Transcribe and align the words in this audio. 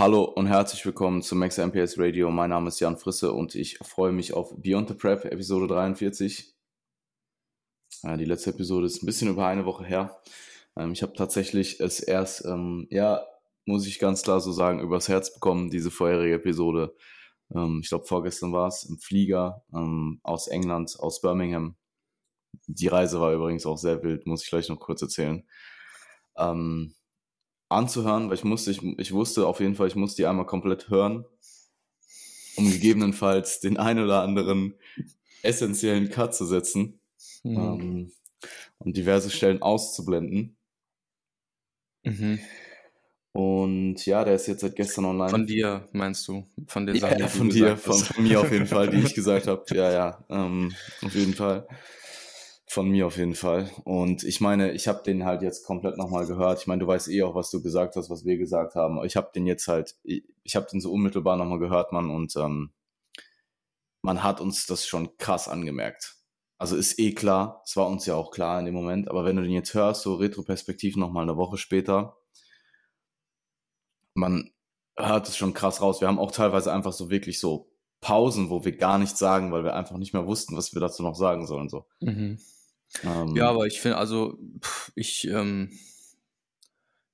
Hallo 0.00 0.24
und 0.24 0.46
herzlich 0.46 0.86
willkommen 0.86 1.20
zum 1.20 1.40
Max 1.40 1.58
MPS 1.58 1.98
Radio. 1.98 2.30
Mein 2.30 2.48
Name 2.48 2.68
ist 2.68 2.80
Jan 2.80 2.96
Frisse 2.96 3.34
und 3.34 3.54
ich 3.54 3.76
freue 3.82 4.12
mich 4.12 4.32
auf 4.32 4.54
Beyond 4.56 4.88
the 4.88 4.94
Prep, 4.94 5.26
Episode 5.26 5.66
43. 5.66 6.54
die 8.16 8.24
letzte 8.24 8.48
Episode 8.48 8.86
ist 8.86 9.02
ein 9.02 9.04
bisschen 9.06 9.28
über 9.28 9.46
eine 9.46 9.66
Woche 9.66 9.84
her. 9.84 10.22
Ähm, 10.74 10.92
ich 10.92 11.02
habe 11.02 11.12
tatsächlich 11.12 11.80
es 11.80 12.00
erst, 12.00 12.46
ähm, 12.46 12.86
ja, 12.88 13.26
muss 13.66 13.86
ich 13.86 13.98
ganz 13.98 14.22
klar 14.22 14.40
so 14.40 14.52
sagen, 14.52 14.80
übers 14.80 15.10
Herz 15.10 15.34
bekommen, 15.34 15.68
diese 15.68 15.90
vorherige 15.90 16.36
Episode. 16.36 16.96
Ähm, 17.54 17.80
ich 17.82 17.90
glaube, 17.90 18.06
vorgestern 18.06 18.54
war 18.54 18.68
es 18.68 18.84
im 18.84 18.98
Flieger 18.98 19.66
aus 20.22 20.48
England, 20.48 20.96
aus 20.98 21.20
Birmingham. 21.20 21.76
Die 22.68 22.88
Reise 22.88 23.20
war 23.20 23.34
übrigens 23.34 23.66
auch 23.66 23.76
sehr 23.76 24.02
wild, 24.02 24.26
muss 24.26 24.44
ich 24.44 24.48
gleich 24.48 24.70
noch 24.70 24.80
kurz 24.80 25.02
erzählen 25.02 25.46
anzuhören, 27.70 28.28
weil 28.28 28.36
ich 28.36 28.44
musste, 28.44 28.70
ich, 28.70 28.82
ich 28.82 29.12
wusste 29.12 29.46
auf 29.46 29.60
jeden 29.60 29.74
Fall, 29.74 29.88
ich 29.88 29.96
musste 29.96 30.22
die 30.22 30.26
einmal 30.26 30.46
komplett 30.46 30.90
hören, 30.90 31.24
um 32.56 32.70
gegebenenfalls 32.70 33.60
den 33.60 33.76
ein 33.76 33.98
oder 33.98 34.22
anderen 34.22 34.74
essentiellen 35.42 36.10
Cut 36.10 36.34
zu 36.34 36.44
setzen 36.44 37.00
mhm. 37.42 37.56
ähm, 37.56 38.12
und 38.78 38.96
diverse 38.96 39.30
Stellen 39.30 39.62
auszublenden. 39.62 40.56
Mhm. 42.02 42.38
Und 43.32 44.04
ja, 44.06 44.24
der 44.24 44.34
ist 44.34 44.48
jetzt 44.48 44.60
seit 44.60 44.74
gestern 44.74 45.04
online. 45.04 45.30
Von 45.30 45.46
dir, 45.46 45.88
meinst 45.92 46.26
du? 46.26 46.44
Von 46.66 46.86
den 46.86 46.98
Sachen, 46.98 47.20
ja, 47.20 47.28
von 47.28 47.48
dir, 47.48 47.76
von, 47.76 47.96
von, 47.96 48.24
mir 48.24 48.40
auf 48.40 48.50
jeden 48.50 48.66
Fall, 48.66 48.90
die 48.90 48.98
ich 48.98 49.14
gesagt 49.14 49.46
habe. 49.46 49.64
Ja, 49.72 49.92
ja, 49.92 50.24
ähm, 50.28 50.74
auf 51.02 51.14
jeden 51.14 51.34
Fall. 51.34 51.68
Von 52.72 52.88
mir 52.88 53.08
auf 53.08 53.16
jeden 53.16 53.34
Fall. 53.34 53.68
Und 53.82 54.22
ich 54.22 54.40
meine, 54.40 54.70
ich 54.70 54.86
habe 54.86 55.02
den 55.02 55.24
halt 55.24 55.42
jetzt 55.42 55.66
komplett 55.66 55.96
nochmal 55.96 56.24
gehört. 56.28 56.60
Ich 56.60 56.68
meine, 56.68 56.78
du 56.78 56.86
weißt 56.86 57.08
eh 57.08 57.24
auch, 57.24 57.34
was 57.34 57.50
du 57.50 57.60
gesagt 57.60 57.96
hast, 57.96 58.10
was 58.10 58.24
wir 58.24 58.38
gesagt 58.38 58.76
haben. 58.76 59.04
Ich 59.04 59.16
habe 59.16 59.32
den 59.34 59.44
jetzt 59.44 59.66
halt, 59.66 59.96
ich 60.04 60.54
habe 60.54 60.68
den 60.70 60.80
so 60.80 60.92
unmittelbar 60.92 61.36
nochmal 61.36 61.58
gehört, 61.58 61.90
Mann. 61.90 62.10
Und 62.10 62.36
ähm, 62.36 62.70
man 64.02 64.22
hat 64.22 64.40
uns 64.40 64.66
das 64.66 64.86
schon 64.86 65.16
krass 65.16 65.48
angemerkt. 65.48 66.14
Also 66.58 66.76
ist 66.76 67.00
eh 67.00 67.12
klar, 67.12 67.60
es 67.64 67.74
war 67.74 67.88
uns 67.88 68.06
ja 68.06 68.14
auch 68.14 68.30
klar 68.30 68.60
in 68.60 68.66
dem 68.66 68.74
Moment. 68.76 69.10
Aber 69.10 69.24
wenn 69.24 69.34
du 69.34 69.42
den 69.42 69.50
jetzt 69.50 69.74
hörst, 69.74 70.02
so 70.02 70.14
retroperspektiv 70.14 70.94
nochmal 70.94 71.24
eine 71.24 71.36
Woche 71.36 71.58
später, 71.58 72.18
man 74.14 74.48
hört 74.96 75.26
es 75.28 75.36
schon 75.36 75.54
krass 75.54 75.82
raus. 75.82 76.00
Wir 76.00 76.06
haben 76.06 76.20
auch 76.20 76.30
teilweise 76.30 76.72
einfach 76.72 76.92
so 76.92 77.10
wirklich 77.10 77.40
so 77.40 77.72
Pausen, 78.00 78.48
wo 78.48 78.64
wir 78.64 78.76
gar 78.76 78.98
nichts 78.98 79.18
sagen, 79.18 79.50
weil 79.50 79.64
wir 79.64 79.74
einfach 79.74 79.96
nicht 79.96 80.14
mehr 80.14 80.28
wussten, 80.28 80.56
was 80.56 80.72
wir 80.72 80.80
dazu 80.80 81.02
noch 81.02 81.16
sagen 81.16 81.48
sollen. 81.48 81.68
So. 81.68 81.88
Mhm. 81.98 82.38
Ähm, 83.04 83.36
ja, 83.36 83.48
aber 83.48 83.66
ich 83.66 83.80
finde, 83.80 83.96
also 83.96 84.38
ich, 84.94 85.26
ähm, 85.28 85.70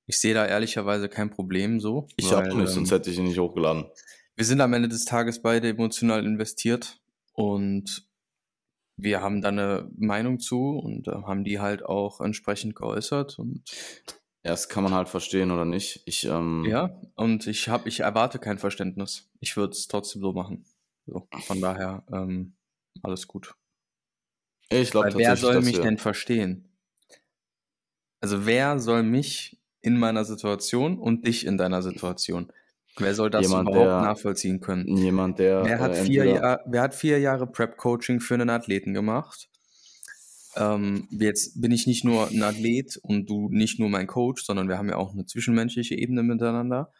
ich 0.05 0.19
sehe 0.19 0.33
da 0.33 0.45
ehrlicherweise 0.45 1.09
kein 1.09 1.29
Problem 1.29 1.79
so. 1.79 2.07
Ich 2.15 2.31
habe 2.31 2.47
nicht, 2.49 2.59
ähm, 2.59 2.67
sonst 2.67 2.91
hätte 2.91 3.09
ich 3.09 3.17
ihn 3.17 3.25
nicht 3.25 3.39
hochgeladen. 3.39 3.85
Wir 4.35 4.45
sind 4.45 4.61
am 4.61 4.73
Ende 4.73 4.87
des 4.87 5.05
Tages 5.05 5.41
beide 5.41 5.69
emotional 5.69 6.25
investiert 6.25 6.99
und 7.33 8.07
wir 8.97 9.21
haben 9.21 9.41
da 9.41 9.49
eine 9.49 9.89
Meinung 9.97 10.39
zu 10.39 10.79
und 10.79 11.07
äh, 11.07 11.11
haben 11.11 11.43
die 11.43 11.59
halt 11.59 11.83
auch 11.83 12.19
entsprechend 12.21 12.75
geäußert 12.75 13.37
und 13.37 13.63
ja, 14.43 14.51
das 14.51 14.69
kann 14.69 14.83
man 14.83 14.93
halt 14.93 15.09
verstehen 15.09 15.51
oder 15.51 15.65
nicht. 15.65 16.03
Ich, 16.05 16.23
ähm, 16.25 16.65
ja, 16.67 17.01
und 17.15 17.47
ich 17.47 17.67
habe, 17.67 17.89
ich 17.89 17.99
erwarte 17.99 18.39
kein 18.39 18.59
Verständnis. 18.59 19.29
Ich 19.39 19.57
würde 19.57 19.71
es 19.71 19.87
trotzdem 19.87 20.21
so 20.21 20.31
machen. 20.31 20.65
So, 21.05 21.27
von 21.45 21.59
daher 21.59 22.03
ähm, 22.11 22.55
alles 23.03 23.27
gut. 23.27 23.55
Ich 24.69 24.91
glaube 24.91 25.09
tatsächlich. 25.09 25.27
Wer 25.27 25.37
soll 25.37 25.61
mich 25.61 25.79
denn 25.79 25.97
verstehen? 25.97 26.69
Also 28.19 28.45
wer 28.45 28.79
soll 28.79 29.03
mich 29.03 29.59
in 29.81 29.97
meiner 29.97 30.25
Situation 30.25 30.97
und 30.97 31.27
dich 31.27 31.45
in 31.45 31.57
deiner 31.57 31.81
Situation? 31.81 32.51
Wer 32.97 33.13
soll 33.13 33.29
das 33.29 33.43
jemand, 33.43 33.69
überhaupt 33.69 33.87
der, 33.87 34.01
nachvollziehen 34.01 34.59
können? 34.59 34.97
Jemand, 34.97 35.39
der. 35.39 35.63
Wer 35.63 35.79
hat, 35.79 35.91
äh, 35.91 36.03
vier, 36.03 36.25
Jahr, 36.25 36.61
wer 36.65 36.81
hat 36.81 36.95
vier 36.95 37.19
Jahre 37.19 37.45
Prep-Coaching 37.45 38.19
für 38.19 38.33
einen 38.33 38.49
Athleten 38.49 38.93
gemacht? 38.93 39.49
Ähm, 40.55 41.07
jetzt 41.11 41.61
bin 41.61 41.71
ich 41.71 41.85
nicht 41.85 42.03
nur 42.03 42.27
ein 42.27 42.41
Athlet 42.41 42.97
und 43.03 43.29
du 43.29 43.49
nicht 43.49 43.79
nur 43.79 43.89
mein 43.89 44.07
Coach, 44.07 44.43
sondern 44.43 44.67
wir 44.67 44.79
haben 44.79 44.89
ja 44.89 44.95
auch 44.95 45.13
eine 45.13 45.25
zwischenmenschliche 45.25 45.95
Ebene 45.95 46.23
miteinander. 46.23 46.91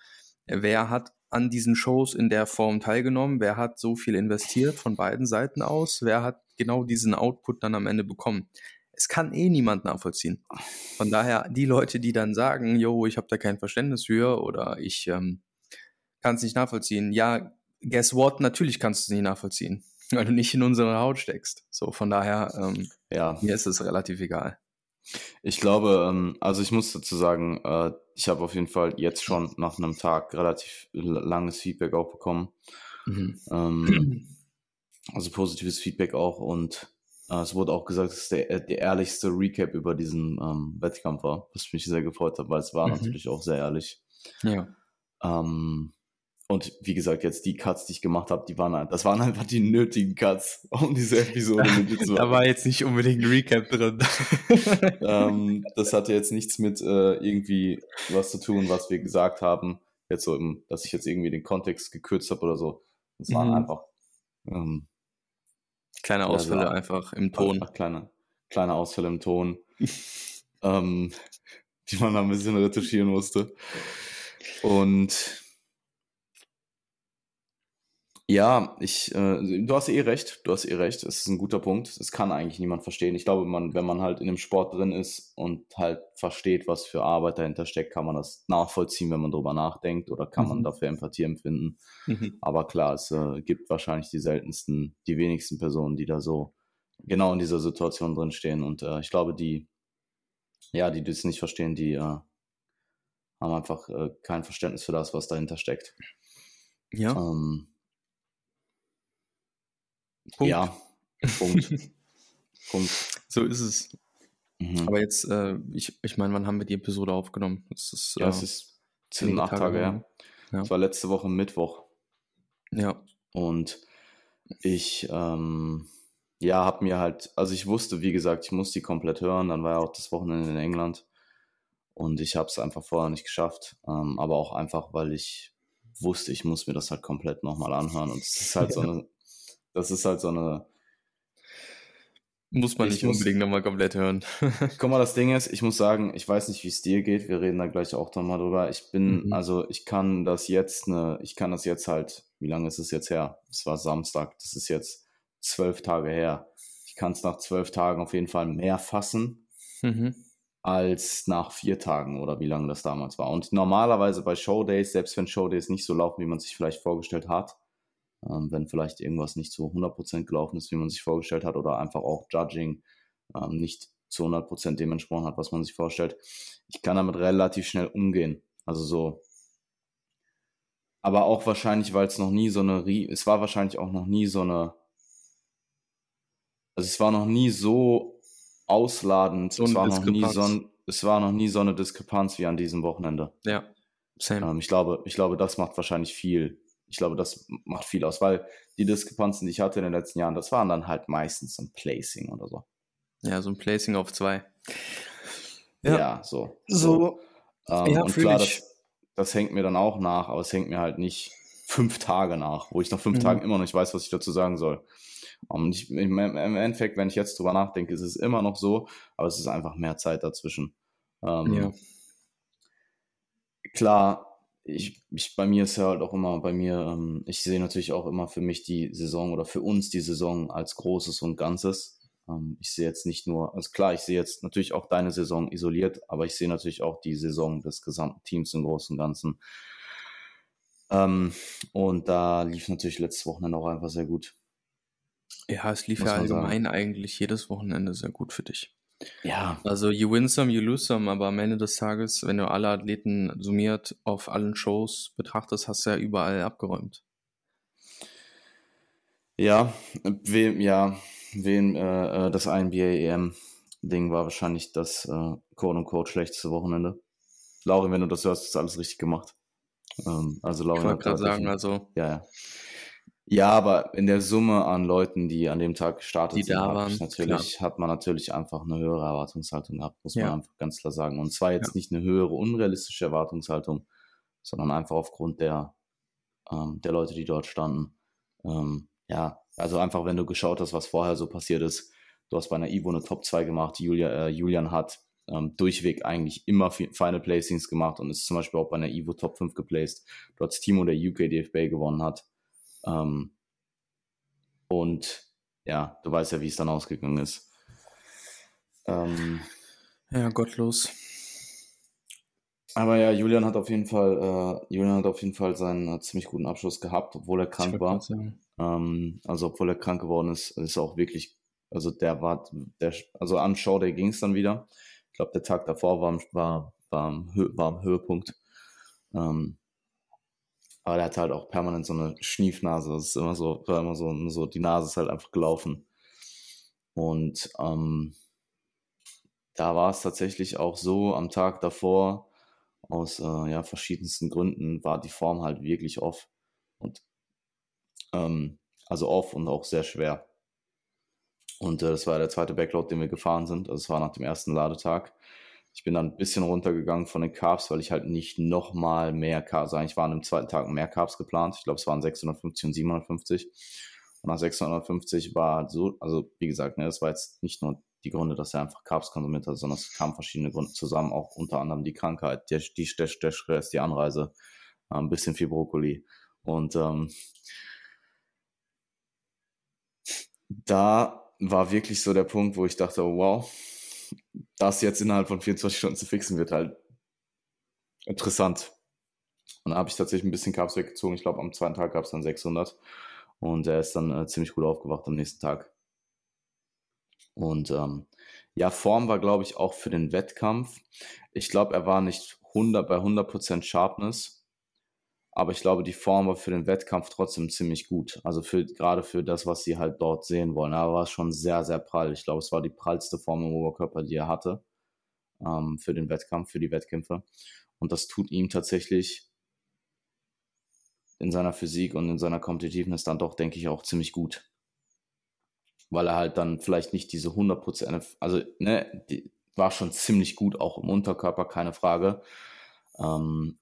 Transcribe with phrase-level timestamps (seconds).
[0.46, 3.40] Wer hat an diesen Shows in der Form teilgenommen?
[3.40, 6.02] Wer hat so viel investiert von beiden Seiten aus?
[6.04, 8.50] Wer hat genau diesen Output dann am Ende bekommen?
[8.92, 10.44] Es kann eh niemand nachvollziehen.
[10.98, 14.78] Von daher, die Leute, die dann sagen, yo, ich habe da kein Verständnis für oder
[14.80, 15.42] ich ähm,
[16.22, 17.12] kann es nicht nachvollziehen.
[17.12, 17.52] Ja,
[17.82, 18.40] guess what?
[18.40, 21.66] Natürlich kannst du es nicht nachvollziehen, weil du nicht in unserer Haut steckst.
[21.70, 23.38] So, von daher, ähm, ja.
[23.42, 24.58] mir ist es relativ egal.
[25.42, 29.24] Ich glaube, ähm, also ich muss dazu sagen, äh, ich habe auf jeden Fall jetzt
[29.24, 32.50] schon nach einem Tag relativ langes Feedback auch bekommen.
[33.06, 33.40] Mhm.
[33.52, 34.28] Ähm,
[35.14, 36.88] also positives Feedback auch und
[37.30, 40.78] äh, es wurde auch gesagt, dass es der, äh, der ehrlichste Recap über diesen ähm,
[40.80, 42.94] Wettkampf war, was mich sehr gefreut hat, weil es war mhm.
[42.94, 44.02] natürlich auch sehr ehrlich.
[44.44, 44.68] Ja.
[45.24, 45.94] Ähm,
[46.50, 49.20] und wie gesagt, jetzt die Cuts, die ich gemacht habe, die waren halt, das waren
[49.20, 53.22] einfach die nötigen Cuts, um diese Episode mit dir zu Da war jetzt nicht unbedingt
[53.22, 54.00] ein Recap drin.
[55.02, 59.80] ähm, das hatte jetzt nichts mit äh, irgendwie was zu tun, was wir gesagt haben.
[60.10, 62.86] Jetzt so, im, dass ich jetzt irgendwie den Kontext gekürzt habe oder so.
[63.18, 63.56] Das waren mhm.
[63.56, 63.82] einfach
[64.46, 64.88] ähm,
[66.04, 67.62] kleine Ausfälle ja, einfach im Ton.
[67.62, 68.10] Einfach kleine,
[68.50, 69.58] kleine Ausfälle im Ton,
[70.62, 71.12] ähm,
[71.90, 73.54] die man da ein bisschen retuschieren musste.
[74.62, 75.44] Und
[78.30, 81.60] ja, ich, äh, du hast eh recht, du hast eh recht, es ist ein guter
[81.60, 81.98] Punkt.
[81.98, 83.16] Das kann eigentlich niemand verstehen.
[83.16, 86.86] Ich glaube, man, wenn man halt in dem Sport drin ist und halt versteht, was
[86.86, 90.50] für Arbeit dahinter steckt, kann man das nachvollziehen, wenn man darüber nachdenkt oder kann mhm.
[90.50, 91.78] man dafür Empathie empfinden.
[92.06, 92.38] Mhm.
[92.42, 96.54] Aber klar, es äh, gibt wahrscheinlich die seltensten, die wenigsten Personen, die da so
[97.00, 98.62] genau in dieser Situation drin stehen.
[98.62, 99.70] Und äh, ich glaube, die,
[100.74, 102.00] ja, die das nicht verstehen, die äh,
[103.40, 105.96] haben einfach äh, kein Verständnis für das, was dahinter steckt.
[106.92, 107.12] Ja.
[107.12, 107.70] Ähm,
[110.36, 110.50] Punkt.
[110.50, 110.76] Ja,
[111.40, 111.70] Punkt.
[112.72, 112.90] Punkt.
[113.28, 113.98] So ist es.
[114.60, 114.88] Mhm.
[114.88, 117.66] Aber jetzt, äh, ich, ich meine, wann haben wir die Episode aufgenommen?
[117.74, 118.82] Es ist, ja, äh, es ist
[119.12, 120.06] zehn, acht Tage, her.
[120.52, 120.62] Ja.
[120.62, 121.84] Es war letzte Woche Mittwoch.
[122.72, 123.02] Ja.
[123.34, 123.80] Und
[124.62, 125.88] ich, ähm,
[126.40, 129.50] ja, habe mir halt, also ich wusste, wie gesagt, ich muss die komplett hören.
[129.50, 131.06] Dann war ja auch das Wochenende in England.
[131.94, 133.76] Und ich habe es einfach vorher nicht geschafft.
[133.88, 135.54] Ähm, aber auch einfach, weil ich
[136.00, 138.12] wusste, ich muss mir das halt komplett nochmal anhören.
[138.12, 138.74] Und es ist halt ja.
[138.74, 139.08] so eine
[139.78, 140.66] das ist halt so eine.
[142.50, 144.24] Muss man nicht unbedingt nochmal komplett hören.
[144.80, 147.28] Guck mal, das Ding ist, ich muss sagen, ich weiß nicht, wie es dir geht.
[147.28, 148.70] Wir reden da gleich auch nochmal drüber.
[148.70, 149.34] Ich bin, mhm.
[149.34, 152.90] also ich kann das jetzt, ne, ich kann das jetzt halt, wie lange ist es
[152.90, 153.40] jetzt her?
[153.50, 155.10] Es war Samstag, das ist jetzt
[155.42, 156.50] zwölf Tage her.
[156.86, 159.48] Ich kann es nach zwölf Tagen auf jeden Fall mehr fassen.
[159.84, 160.16] Mhm.
[160.64, 163.30] als nach vier Tagen oder wie lange das damals war.
[163.30, 167.30] Und normalerweise bei Showdays, selbst wenn Showdays nicht so laufen, wie man sich vielleicht vorgestellt
[167.30, 167.56] hat,
[168.24, 171.78] ähm, wenn vielleicht irgendwas nicht zu 100% gelaufen ist, wie man sich vorgestellt hat, oder
[171.78, 172.84] einfach auch Judging
[173.36, 176.18] ähm, nicht zu 100% dem entsprochen hat, was man sich vorstellt,
[176.68, 178.44] ich kann damit relativ schnell umgehen.
[178.66, 179.22] Also so.
[181.02, 184.26] Aber auch wahrscheinlich, weil es noch nie so eine, es war wahrscheinlich auch noch nie
[184.26, 184.74] so eine,
[186.76, 188.20] also es war noch nie so
[188.68, 189.54] ausladend.
[189.54, 192.58] So es, war noch nie so es war noch nie so eine Diskrepanz wie an
[192.58, 193.34] diesem Wochenende.
[193.46, 193.64] Ja,
[194.18, 194.50] same.
[194.50, 196.62] Ähm, ich, glaube, ich glaube, das macht wahrscheinlich viel.
[196.90, 198.46] Ich glaube, das macht viel aus, weil
[198.78, 201.72] die Diskrepanzen, die ich hatte in den letzten Jahren, das waren dann halt meistens ein
[201.74, 202.64] Placing oder so.
[203.22, 204.46] Ja, so ein Placing auf zwei.
[205.82, 206.62] Ja, ja so.
[206.68, 207.20] So.
[207.70, 208.78] Ähm, ja, und klar, das,
[209.16, 211.34] das hängt mir dann auch nach, aber es hängt mir halt nicht
[211.66, 213.22] fünf Tage nach, wo ich nach fünf mhm.
[213.24, 214.86] Tagen immer noch nicht weiß, was ich dazu sagen soll.
[215.48, 218.88] Und ich, im Endeffekt, wenn ich jetzt drüber nachdenke, ist es immer noch so,
[219.18, 220.76] aber es ist einfach mehr Zeit dazwischen.
[221.22, 221.74] Ähm, ja.
[223.74, 224.37] Klar,
[224.68, 227.94] ich, ich, bei mir ist ja halt auch immer, bei mir, ähm, ich sehe natürlich
[227.94, 232.00] auch immer für mich die Saison oder für uns die Saison als Großes und Ganzes.
[232.28, 235.52] Ähm, ich sehe jetzt nicht nur, also klar, ich sehe jetzt natürlich auch deine Saison
[235.52, 239.40] isoliert, aber ich sehe natürlich auch die Saison des gesamten Teams im Großen und Ganzen.
[240.90, 241.34] Ähm,
[241.74, 244.36] und da lief natürlich letztes Wochenende auch einfach sehr gut.
[245.50, 246.76] Ja, es lief ja allgemein sagen.
[246.76, 248.77] eigentlich jedes Wochenende sehr gut für dich.
[249.24, 249.60] Ja.
[249.64, 252.70] Also you win some, you lose some, aber am Ende des Tages, wenn du alle
[252.70, 257.04] Athleten summiert auf allen Shows betrachtest, hast du ja überall abgeräumt.
[259.38, 259.72] Ja,
[260.04, 260.98] wem, ja,
[261.34, 267.00] wem äh, äh das INBA-EM-Ding war wahrscheinlich das äh, Quote-unquote schlechteste Wochenende.
[267.64, 269.36] Lauri, wenn du das hörst, ist alles richtig gemacht.
[270.06, 271.90] Ähm, also Lauri ich wollte gerade sagen, also.
[271.96, 272.26] Ja, ja.
[273.30, 276.98] Ja, aber in der Summe an Leuten, die an dem Tag gestartet die sind, waren,
[276.98, 280.28] natürlich, hat man natürlich einfach eine höhere Erwartungshaltung gehabt, muss ja.
[280.28, 281.20] man einfach ganz klar sagen.
[281.20, 281.72] Und zwar jetzt ja.
[281.76, 283.86] nicht eine höhere unrealistische Erwartungshaltung,
[284.42, 285.76] sondern einfach aufgrund der,
[286.50, 287.98] ähm, der Leute, die dort standen.
[288.46, 291.92] Ähm, ja, also einfach, wenn du geschaut hast, was vorher so passiert ist,
[292.30, 296.06] du hast bei einer Ivo eine Top 2 gemacht, Julia, äh, Julian hat ähm, durchweg
[296.06, 299.54] eigentlich immer Final Placings gemacht und ist zum Beispiel auch bei einer Ivo Top 5
[299.54, 300.06] geplaced.
[300.38, 302.24] Du hast Timo, der UK DFB gewonnen hat.
[302.88, 303.32] Ähm,
[304.70, 305.28] und
[305.66, 307.52] ja, du weißt ja, wie es dann ausgegangen ist.
[308.86, 309.42] Ähm,
[310.12, 310.90] ja, gottlos.
[312.74, 316.00] Aber ja, Julian hat auf jeden Fall, äh, Julian hat auf jeden Fall seinen äh,
[316.00, 318.02] ziemlich guten Abschluss gehabt, obwohl er krank war.
[318.60, 321.36] Ähm, also obwohl er krank geworden ist, ist auch wirklich,
[321.72, 322.48] also der war,
[322.80, 324.68] der, also an Show, der ging es dann wieder.
[325.12, 328.36] Ich glaube, der Tag davor war, war, war, am, war am Höhepunkt.
[329.14, 329.58] Ähm,
[330.88, 332.90] aber der hat halt auch permanent so eine Schniefnase.
[332.94, 335.86] Das ist immer so, war immer so, so, die Nase ist halt einfach gelaufen.
[336.94, 338.16] Und ähm,
[339.56, 342.32] da war es tatsächlich auch so, am Tag davor,
[342.88, 346.30] aus äh, ja, verschiedensten Gründen, war die Form halt wirklich off.
[346.78, 347.04] Und
[348.14, 350.30] ähm, also off und auch sehr schwer.
[351.60, 353.68] Und äh, das war der zweite Backload, den wir gefahren sind.
[353.70, 355.12] Also es war nach dem ersten Ladetag.
[355.78, 359.44] Ich bin dann ein bisschen runtergegangen von den Carbs, weil ich halt nicht nochmal mehr
[359.44, 361.56] Carbs, eigentlich waren im zweiten Tag mehr Carbs geplant.
[361.56, 363.46] Ich glaube, es waren 650 und 750.
[364.24, 368.10] Und nach 650 war so, also wie gesagt, ne, das war jetzt nicht nur die
[368.10, 371.60] Gründe, dass er einfach Carbs konsumiert hat, sondern es kamen verschiedene Gründe zusammen, auch unter
[371.62, 374.34] anderem die Krankheit, der, die, der, der Stress, die Anreise,
[374.90, 376.04] äh, ein bisschen viel Brokkoli.
[376.42, 377.12] Und ähm,
[380.50, 383.48] da war wirklich so der Punkt, wo ich dachte, wow,
[384.58, 386.76] das jetzt innerhalb von 24 Stunden zu fixen, wird halt
[388.06, 388.72] interessant.
[389.64, 391.16] Und da habe ich tatsächlich ein bisschen Carbs weggezogen.
[391.16, 392.78] Ich glaube, am zweiten Tag gab es dann 600.
[393.40, 395.72] Und er ist dann äh, ziemlich gut aufgewacht am nächsten Tag.
[397.36, 398.08] Und ähm,
[398.56, 400.80] ja, Form war, glaube ich, auch für den Wettkampf.
[401.34, 404.37] Ich glaube, er war nicht 100 bei 100% Sharpness.
[405.38, 408.20] Aber ich glaube, die Form war für den Wettkampf trotzdem ziemlich gut.
[408.24, 410.74] Also für, gerade für das, was sie halt dort sehen wollen.
[410.74, 412.12] Aber war schon sehr, sehr prall.
[412.12, 414.64] Ich glaube, es war die prallste Form im Oberkörper, die er hatte.
[415.40, 417.22] Ähm, für den Wettkampf, für die Wettkämpfe.
[417.78, 419.30] Und das tut ihm tatsächlich
[421.20, 424.44] in seiner Physik und in seiner Competitiveness dann doch, denke ich, auch ziemlich gut.
[425.92, 430.60] Weil er halt dann vielleicht nicht diese 100%, also, ne, die war schon ziemlich gut,
[430.60, 432.24] auch im Unterkörper, keine Frage.
[432.98, 433.60] Ähm,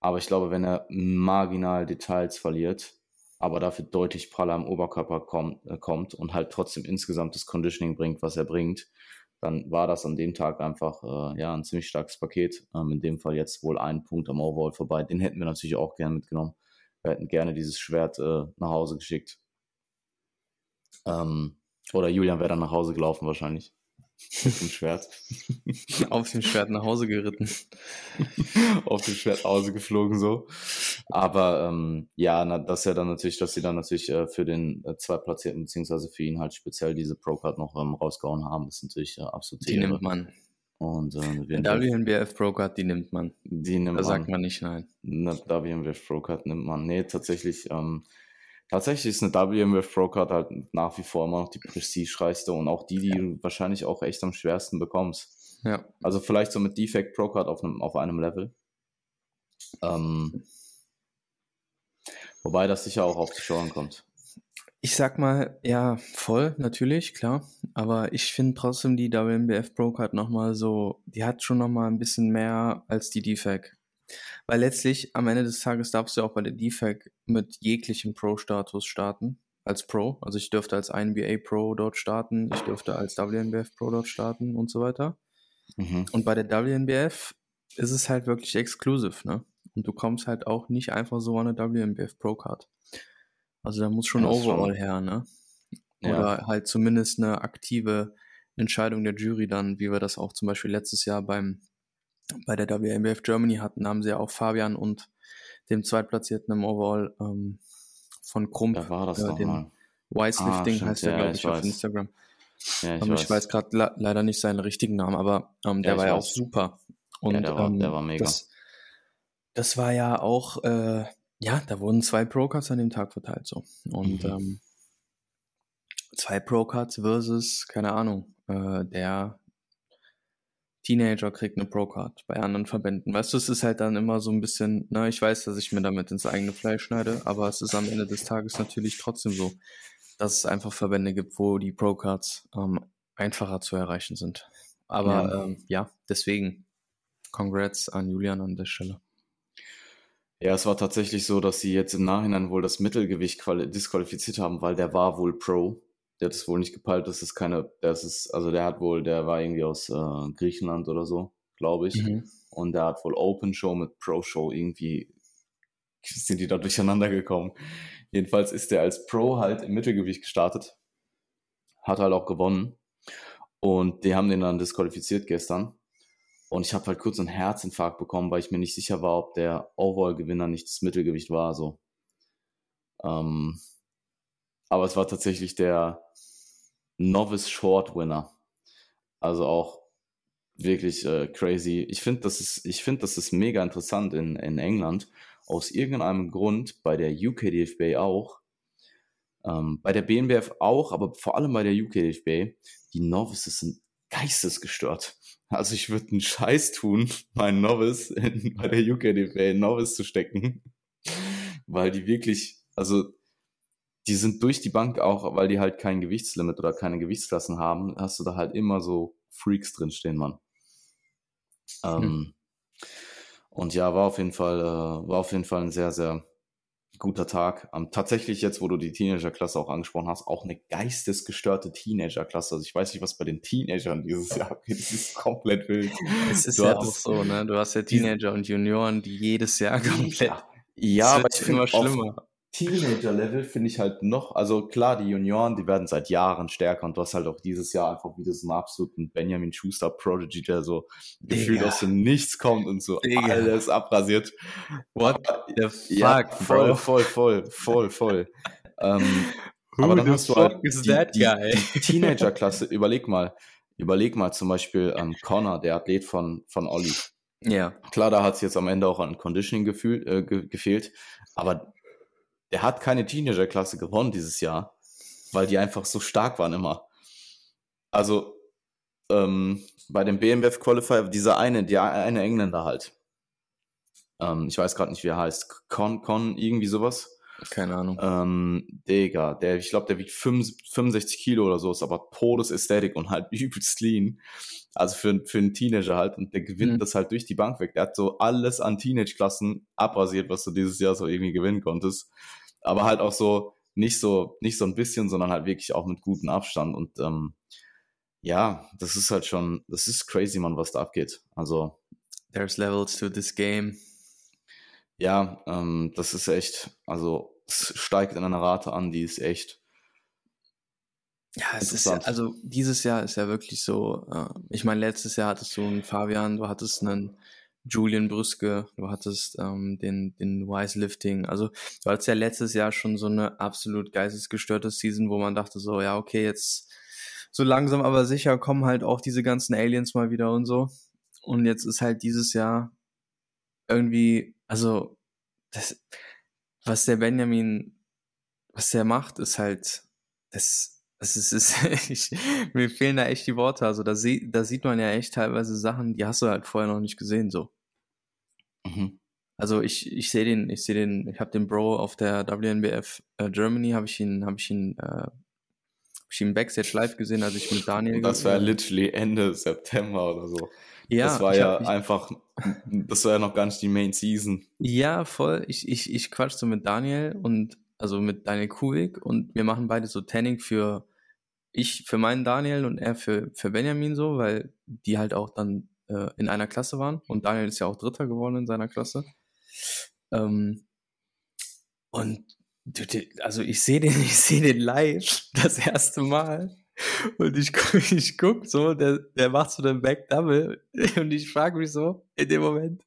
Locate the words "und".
6.14-6.34, 40.78-41.14, 52.52-52.68, 84.56-84.70, 86.12-86.24, 89.74-89.86, 104.76-105.08, 117.20-117.34, 123.90-124.24, 162.50-162.72, 173.60-174.04, 176.48-176.64, 223.50-223.74, 238.32-238.46, 246.84-246.96, 252.66-252.82, 292.96-293.10, 296.18-296.34, 306.76-306.98, 340.32-340.46, 341.22-341.46, 377.22-377.58, 379.00-379.34, 382.64-382.78, 387.06-387.24, 391.90-392.36, 397.18-397.36, 400.96-401.10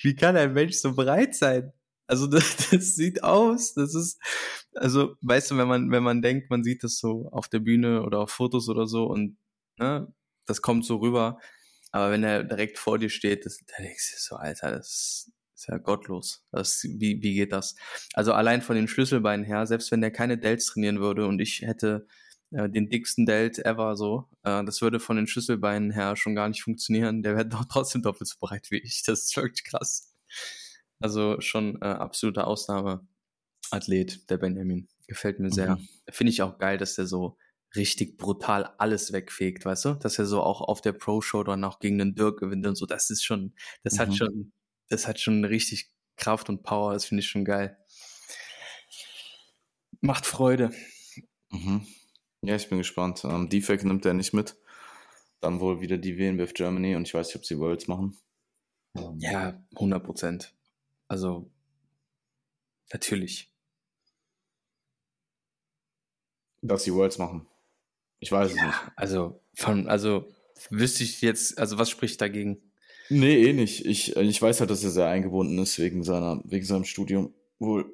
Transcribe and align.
wie 0.00 0.14
kann 0.14 0.36
ein 0.36 0.52
Mensch 0.52 0.76
so 0.76 0.94
breit 0.94 1.34
sein? 1.34 1.72
Also 2.06 2.26
das, 2.28 2.70
das 2.70 2.94
sieht 2.94 3.22
aus, 3.22 3.74
das 3.74 3.94
ist, 3.94 4.20
also 4.74 5.16
weißt 5.22 5.50
du, 5.50 5.56
wenn 5.56 5.68
man, 5.68 5.90
wenn 5.90 6.02
man 6.02 6.22
denkt, 6.22 6.50
man 6.50 6.64
sieht 6.64 6.84
das 6.84 6.98
so 6.98 7.28
auf 7.32 7.48
der 7.48 7.60
Bühne 7.60 8.02
oder 8.02 8.20
auf 8.20 8.30
Fotos 8.30 8.68
oder 8.68 8.86
so 8.86 9.04
und 9.04 9.36
ne, 9.78 10.12
das 10.46 10.60
kommt 10.60 10.84
so 10.84 10.96
rüber, 10.96 11.38
aber 11.92 12.10
wenn 12.10 12.24
er 12.24 12.44
direkt 12.44 12.78
vor 12.78 12.98
dir 12.98 13.08
steht, 13.10 13.46
das, 13.46 13.58
da 13.66 13.82
denkst 13.82 14.14
du 14.14 14.20
so, 14.20 14.36
Alter, 14.36 14.72
das 14.72 15.30
ist 15.54 15.68
ja 15.68 15.78
gottlos. 15.78 16.44
Das, 16.50 16.82
wie, 16.84 17.22
wie 17.22 17.34
geht 17.34 17.52
das? 17.52 17.76
Also 18.12 18.32
allein 18.32 18.62
von 18.62 18.76
den 18.76 18.88
Schlüsselbeinen 18.88 19.44
her, 19.44 19.66
selbst 19.66 19.90
wenn 19.92 20.00
der 20.00 20.10
keine 20.10 20.36
Delts 20.36 20.66
trainieren 20.66 21.00
würde 21.00 21.26
und 21.26 21.40
ich 21.40 21.62
hätte 21.62 22.06
äh, 22.54 22.70
den 22.70 22.88
dicksten 22.88 23.26
Delt 23.26 23.58
ever 23.58 23.96
so, 23.96 24.28
äh, 24.44 24.64
das 24.64 24.80
würde 24.80 25.00
von 25.00 25.16
den 25.16 25.26
Schlüsselbeinen 25.26 25.90
her 25.90 26.14
schon 26.16 26.34
gar 26.34 26.48
nicht 26.48 26.62
funktionieren. 26.62 27.22
Der 27.22 27.34
wäre 27.34 27.46
doch 27.48 27.64
trotzdem 27.64 28.02
doppelt 28.02 28.28
so 28.28 28.36
breit 28.38 28.70
wie 28.70 28.78
ich. 28.78 29.02
Das 29.02 29.24
ist 29.24 29.36
wirklich 29.36 29.64
krass. 29.64 30.14
Also 31.00 31.40
schon 31.40 31.80
äh, 31.82 31.86
absoluter 31.86 32.46
Ausnahmeathlet, 32.46 34.30
der 34.30 34.38
Benjamin. 34.38 34.88
Gefällt 35.06 35.40
mir 35.40 35.50
sehr. 35.50 35.76
Mhm. 35.76 35.88
Finde 36.10 36.30
ich 36.30 36.42
auch 36.42 36.58
geil, 36.58 36.78
dass 36.78 36.94
der 36.94 37.06
so 37.06 37.36
richtig 37.74 38.16
brutal 38.18 38.72
alles 38.78 39.12
wegfegt, 39.12 39.64
weißt 39.64 39.84
du? 39.86 39.94
Dass 39.94 40.18
er 40.18 40.26
so 40.26 40.42
auch 40.42 40.60
auf 40.60 40.80
der 40.80 40.92
Pro-Show 40.92 41.42
dann 41.42 41.64
auch 41.64 41.80
gegen 41.80 41.98
den 41.98 42.14
Dirk 42.14 42.38
gewinnt 42.38 42.66
und 42.66 42.76
so. 42.76 42.86
Das 42.86 43.10
ist 43.10 43.24
schon, 43.24 43.54
das 43.82 43.94
mhm. 43.94 43.98
hat 43.98 44.14
schon, 44.14 44.52
das 44.88 45.08
hat 45.08 45.20
schon 45.20 45.44
richtig 45.44 45.90
Kraft 46.16 46.48
und 46.48 46.62
Power. 46.62 46.92
Das 46.92 47.04
finde 47.04 47.22
ich 47.22 47.28
schon 47.28 47.44
geil. 47.44 47.76
Macht 50.00 50.24
Freude. 50.24 50.70
Mhm. 51.50 51.84
Ja, 52.46 52.56
ich 52.56 52.68
bin 52.68 52.78
gespannt. 52.78 53.24
Ähm, 53.24 53.48
Defect 53.48 53.84
nimmt 53.84 54.04
er 54.04 54.14
nicht 54.14 54.34
mit. 54.34 54.56
Dann 55.40 55.60
wohl 55.60 55.80
wieder 55.80 55.98
die 55.98 56.18
WNBF 56.18 56.52
Germany 56.54 56.94
und 56.94 57.06
ich 57.06 57.14
weiß 57.14 57.28
nicht, 57.28 57.36
ob 57.36 57.44
sie 57.44 57.58
Worlds 57.58 57.88
machen. 57.88 58.16
Ja, 59.18 59.62
100 59.74 60.04
Prozent. 60.04 60.54
Also, 61.08 61.50
natürlich. 62.92 63.50
Dass 66.62 66.84
sie 66.84 66.94
Worlds 66.94 67.18
machen. 67.18 67.46
Ich 68.20 68.30
weiß 68.30 68.54
ja, 68.54 68.56
es 68.56 68.66
nicht. 68.66 68.92
Also, 68.96 69.40
von, 69.54 69.88
also 69.88 70.28
wüsste 70.70 71.04
ich 71.04 71.20
jetzt, 71.20 71.58
also 71.58 71.78
was 71.78 71.90
spricht 71.90 72.20
dagegen? 72.20 72.62
Nee, 73.10 73.48
eh 73.48 73.52
nicht. 73.52 73.84
Ich, 73.84 74.16
ich 74.16 74.42
weiß 74.42 74.60
halt, 74.60 74.70
dass 74.70 74.84
er 74.84 74.90
sehr 74.90 75.08
eingebunden 75.08 75.58
ist 75.58 75.78
wegen, 75.78 76.04
seiner, 76.04 76.40
wegen 76.44 76.64
seinem 76.64 76.84
Studium. 76.84 77.34
Wohl, 77.58 77.92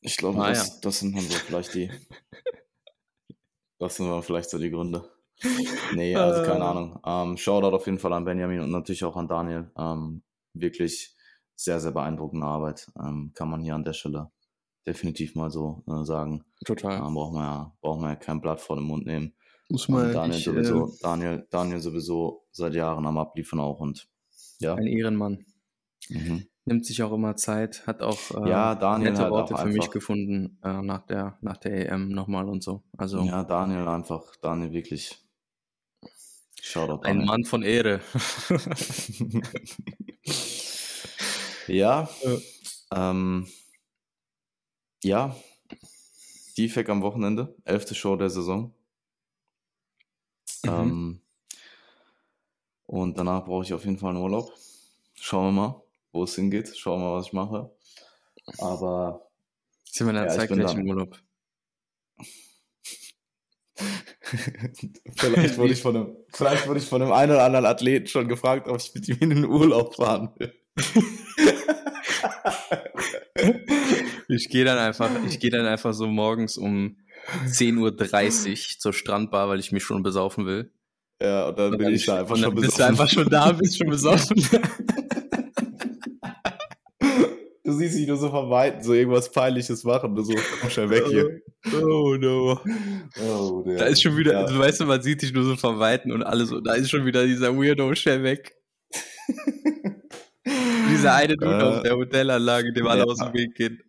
ich 0.00 0.16
glaube, 0.16 0.42
ah, 0.42 0.48
das, 0.48 0.68
ja. 0.68 0.74
das 0.82 1.00
sind 1.00 1.16
dann 1.16 1.24
so 1.24 1.36
vielleicht 1.36 1.74
die. 1.74 1.90
das 3.80 3.96
sind 3.96 4.22
vielleicht 4.22 4.50
so 4.50 4.58
die 4.58 4.70
Gründe. 4.70 5.08
Nee, 5.94 6.14
also 6.14 6.42
keine 6.42 6.64
ah. 6.64 6.70
Ahnung. 6.70 7.00
Ähm, 7.04 7.36
Shoutout 7.36 7.74
auf 7.74 7.86
jeden 7.86 7.98
Fall 7.98 8.12
an 8.12 8.24
Benjamin 8.24 8.60
und 8.60 8.70
natürlich 8.70 9.02
auch 9.02 9.16
an 9.16 9.26
Daniel. 9.26 9.72
Ähm, 9.76 10.22
wirklich 10.52 11.16
sehr, 11.56 11.80
sehr 11.80 11.90
beeindruckende 11.90 12.46
Arbeit. 12.46 12.90
Ähm, 13.02 13.32
kann 13.34 13.50
man 13.50 13.60
hier 13.60 13.74
an 13.74 13.82
der 13.82 13.94
Stelle 13.94 14.30
definitiv 14.86 15.34
mal 15.34 15.50
so 15.50 15.82
äh, 15.88 16.04
sagen. 16.04 16.44
Total. 16.64 16.98
Ähm, 16.98 17.14
braucht, 17.14 17.32
man 17.32 17.42
ja, 17.42 17.76
braucht 17.80 18.00
man 18.00 18.10
ja 18.10 18.16
kein 18.16 18.40
Blatt 18.40 18.60
vor 18.60 18.76
den 18.76 18.84
Mund 18.84 19.06
nehmen. 19.06 19.34
Muss 19.68 19.88
man 19.88 20.12
Daniel 20.12 20.36
nicht, 20.36 20.44
sowieso, 20.44 20.88
äh, 20.88 20.92
Daniel, 21.02 21.46
Daniel 21.50 21.80
sowieso 21.80 22.46
seit 22.52 22.74
Jahren 22.74 23.06
am 23.06 23.18
Abliefern 23.18 23.60
auch 23.60 23.80
und 23.80 24.08
ja. 24.58 24.74
Ein 24.74 24.86
Ehrenmann. 24.86 25.44
Mhm. 26.08 26.46
Nimmt 26.66 26.84
sich 26.84 27.02
auch 27.02 27.12
immer 27.12 27.36
Zeit, 27.36 27.86
hat 27.86 28.02
auch 28.02 28.44
äh, 28.44 28.48
ja, 28.48 28.74
Daniel 28.74 29.12
nette 29.12 29.30
Worte 29.30 29.56
für 29.56 29.68
mich 29.68 29.90
gefunden 29.90 30.58
äh, 30.62 30.82
nach 30.82 31.06
der 31.06 31.38
nach 31.40 31.56
der 31.56 31.90
EM 31.90 32.10
nochmal 32.10 32.48
und 32.48 32.62
so. 32.62 32.82
Also 32.96 33.22
ja, 33.22 33.44
Daniel 33.44 33.88
einfach, 33.88 34.36
Daniel 34.36 34.72
wirklich. 34.72 35.18
Shoutout 36.60 37.02
Ein 37.04 37.24
Mann 37.24 37.44
von 37.44 37.62
Ehre. 37.62 38.00
ja. 41.66 42.08
Ähm, 42.92 43.48
ja. 45.02 45.34
Defect 46.58 46.90
am 46.90 47.00
Wochenende, 47.00 47.56
elfte 47.64 47.94
Show 47.94 48.16
der 48.16 48.28
Saison. 48.28 48.74
Mhm. 50.64 50.70
Ähm, 50.70 51.20
und 52.86 53.18
danach 53.18 53.44
brauche 53.44 53.64
ich 53.64 53.72
auf 53.72 53.84
jeden 53.84 53.98
Fall 53.98 54.10
einen 54.10 54.22
Urlaub. 54.22 54.52
Schauen 55.14 55.54
wir 55.54 55.62
mal, 55.62 55.82
wo 56.12 56.24
es 56.24 56.34
hingeht. 56.34 56.76
Schauen 56.76 57.00
wir 57.00 57.10
mal, 57.10 57.16
was 57.16 57.26
ich 57.26 57.32
mache. 57.32 57.70
Aber. 58.58 59.26
Sind 59.84 60.06
wir 60.06 60.12
dann 60.12 60.28
ja, 60.28 60.30
zeitgleich 60.30 60.74
im 60.74 60.88
Urlaub? 60.88 61.18
vielleicht, 65.16 65.58
wurde 65.58 65.72
ich 65.72 65.82
von 65.82 65.96
einem, 65.96 66.16
vielleicht 66.32 66.68
wurde 66.68 66.78
ich 66.78 66.86
von 66.86 67.02
einem 67.02 67.10
einen 67.12 67.32
oder 67.32 67.42
anderen 67.44 67.66
Athleten 67.66 68.06
schon 68.06 68.28
gefragt, 68.28 68.68
ob 68.68 68.78
ich 68.78 68.94
mit 68.94 69.08
ihm 69.08 69.18
in 69.20 69.30
den 69.30 69.46
Urlaub 69.46 69.96
fahren 69.96 70.30
will. 70.38 70.54
ich 74.28 74.48
gehe 74.48 74.64
dann 74.64 74.78
einfach, 74.78 75.10
ich 75.26 75.40
gehe 75.40 75.50
dann 75.50 75.66
einfach 75.66 75.92
so 75.94 76.06
morgens 76.06 76.56
um 76.56 76.98
10.30 77.46 78.50
Uhr 78.50 78.56
zur 78.78 78.92
Strandbar, 78.92 79.48
weil 79.48 79.58
ich 79.60 79.72
mich 79.72 79.82
schon 79.82 80.02
besaufen 80.02 80.44
will. 80.46 80.70
Ja, 81.22 81.48
und 81.48 81.58
dann 81.58 81.72
und 81.72 81.78
bin 81.78 81.86
dann 81.86 81.94
ich 81.94 82.04
da 82.06 82.20
einfach 82.20 82.36
schon 82.36 82.54
besoffen. 82.54 82.68
Bist 82.68 82.78
du 82.78 82.84
einfach 82.84 83.08
schon 83.08 83.28
da, 83.28 83.50
bist 83.52 83.78
schon 83.78 83.88
besoffen. 83.88 84.36
du 87.70 87.76
siehst 87.76 87.96
dich 87.96 88.06
nur 88.06 88.16
so 88.16 88.28
vermeiden, 88.30 88.82
so 88.82 88.92
irgendwas 88.94 89.30
Peinliches 89.30 89.84
machen, 89.84 90.14
du 90.14 90.22
so, 90.22 90.34
komm 90.60 90.70
schnell 90.70 90.90
weg 90.90 91.04
hier. 91.06 91.40
Oh 91.82 92.16
no. 92.16 92.60
Oh, 93.22 93.62
der, 93.62 93.78
da 93.78 93.84
ist 93.86 94.02
schon 94.02 94.16
wieder, 94.16 94.32
ja. 94.32 94.46
du 94.46 94.58
weißt, 94.58 94.80
man 94.82 95.02
sieht 95.02 95.22
dich 95.22 95.32
nur 95.32 95.44
so 95.44 95.56
verweiten 95.56 96.12
und 96.12 96.22
alles, 96.22 96.52
und 96.52 96.66
da 96.66 96.74
ist 96.74 96.90
schon 96.90 97.06
wieder 97.06 97.26
dieser 97.26 97.56
Weirdo 97.56 97.94
schnell 97.94 98.22
weg. 98.22 98.56
dieser 100.90 101.14
eine 101.14 101.36
Dude 101.36 101.58
äh, 101.58 101.62
auf 101.62 101.82
der 101.82 101.96
Hotelanlage, 101.96 102.72
dem 102.72 102.86
alle 102.86 103.00
ja. 103.00 103.06
aus 103.06 103.18
dem 103.18 103.32
Weg 103.32 103.54
gehen. 103.54 103.80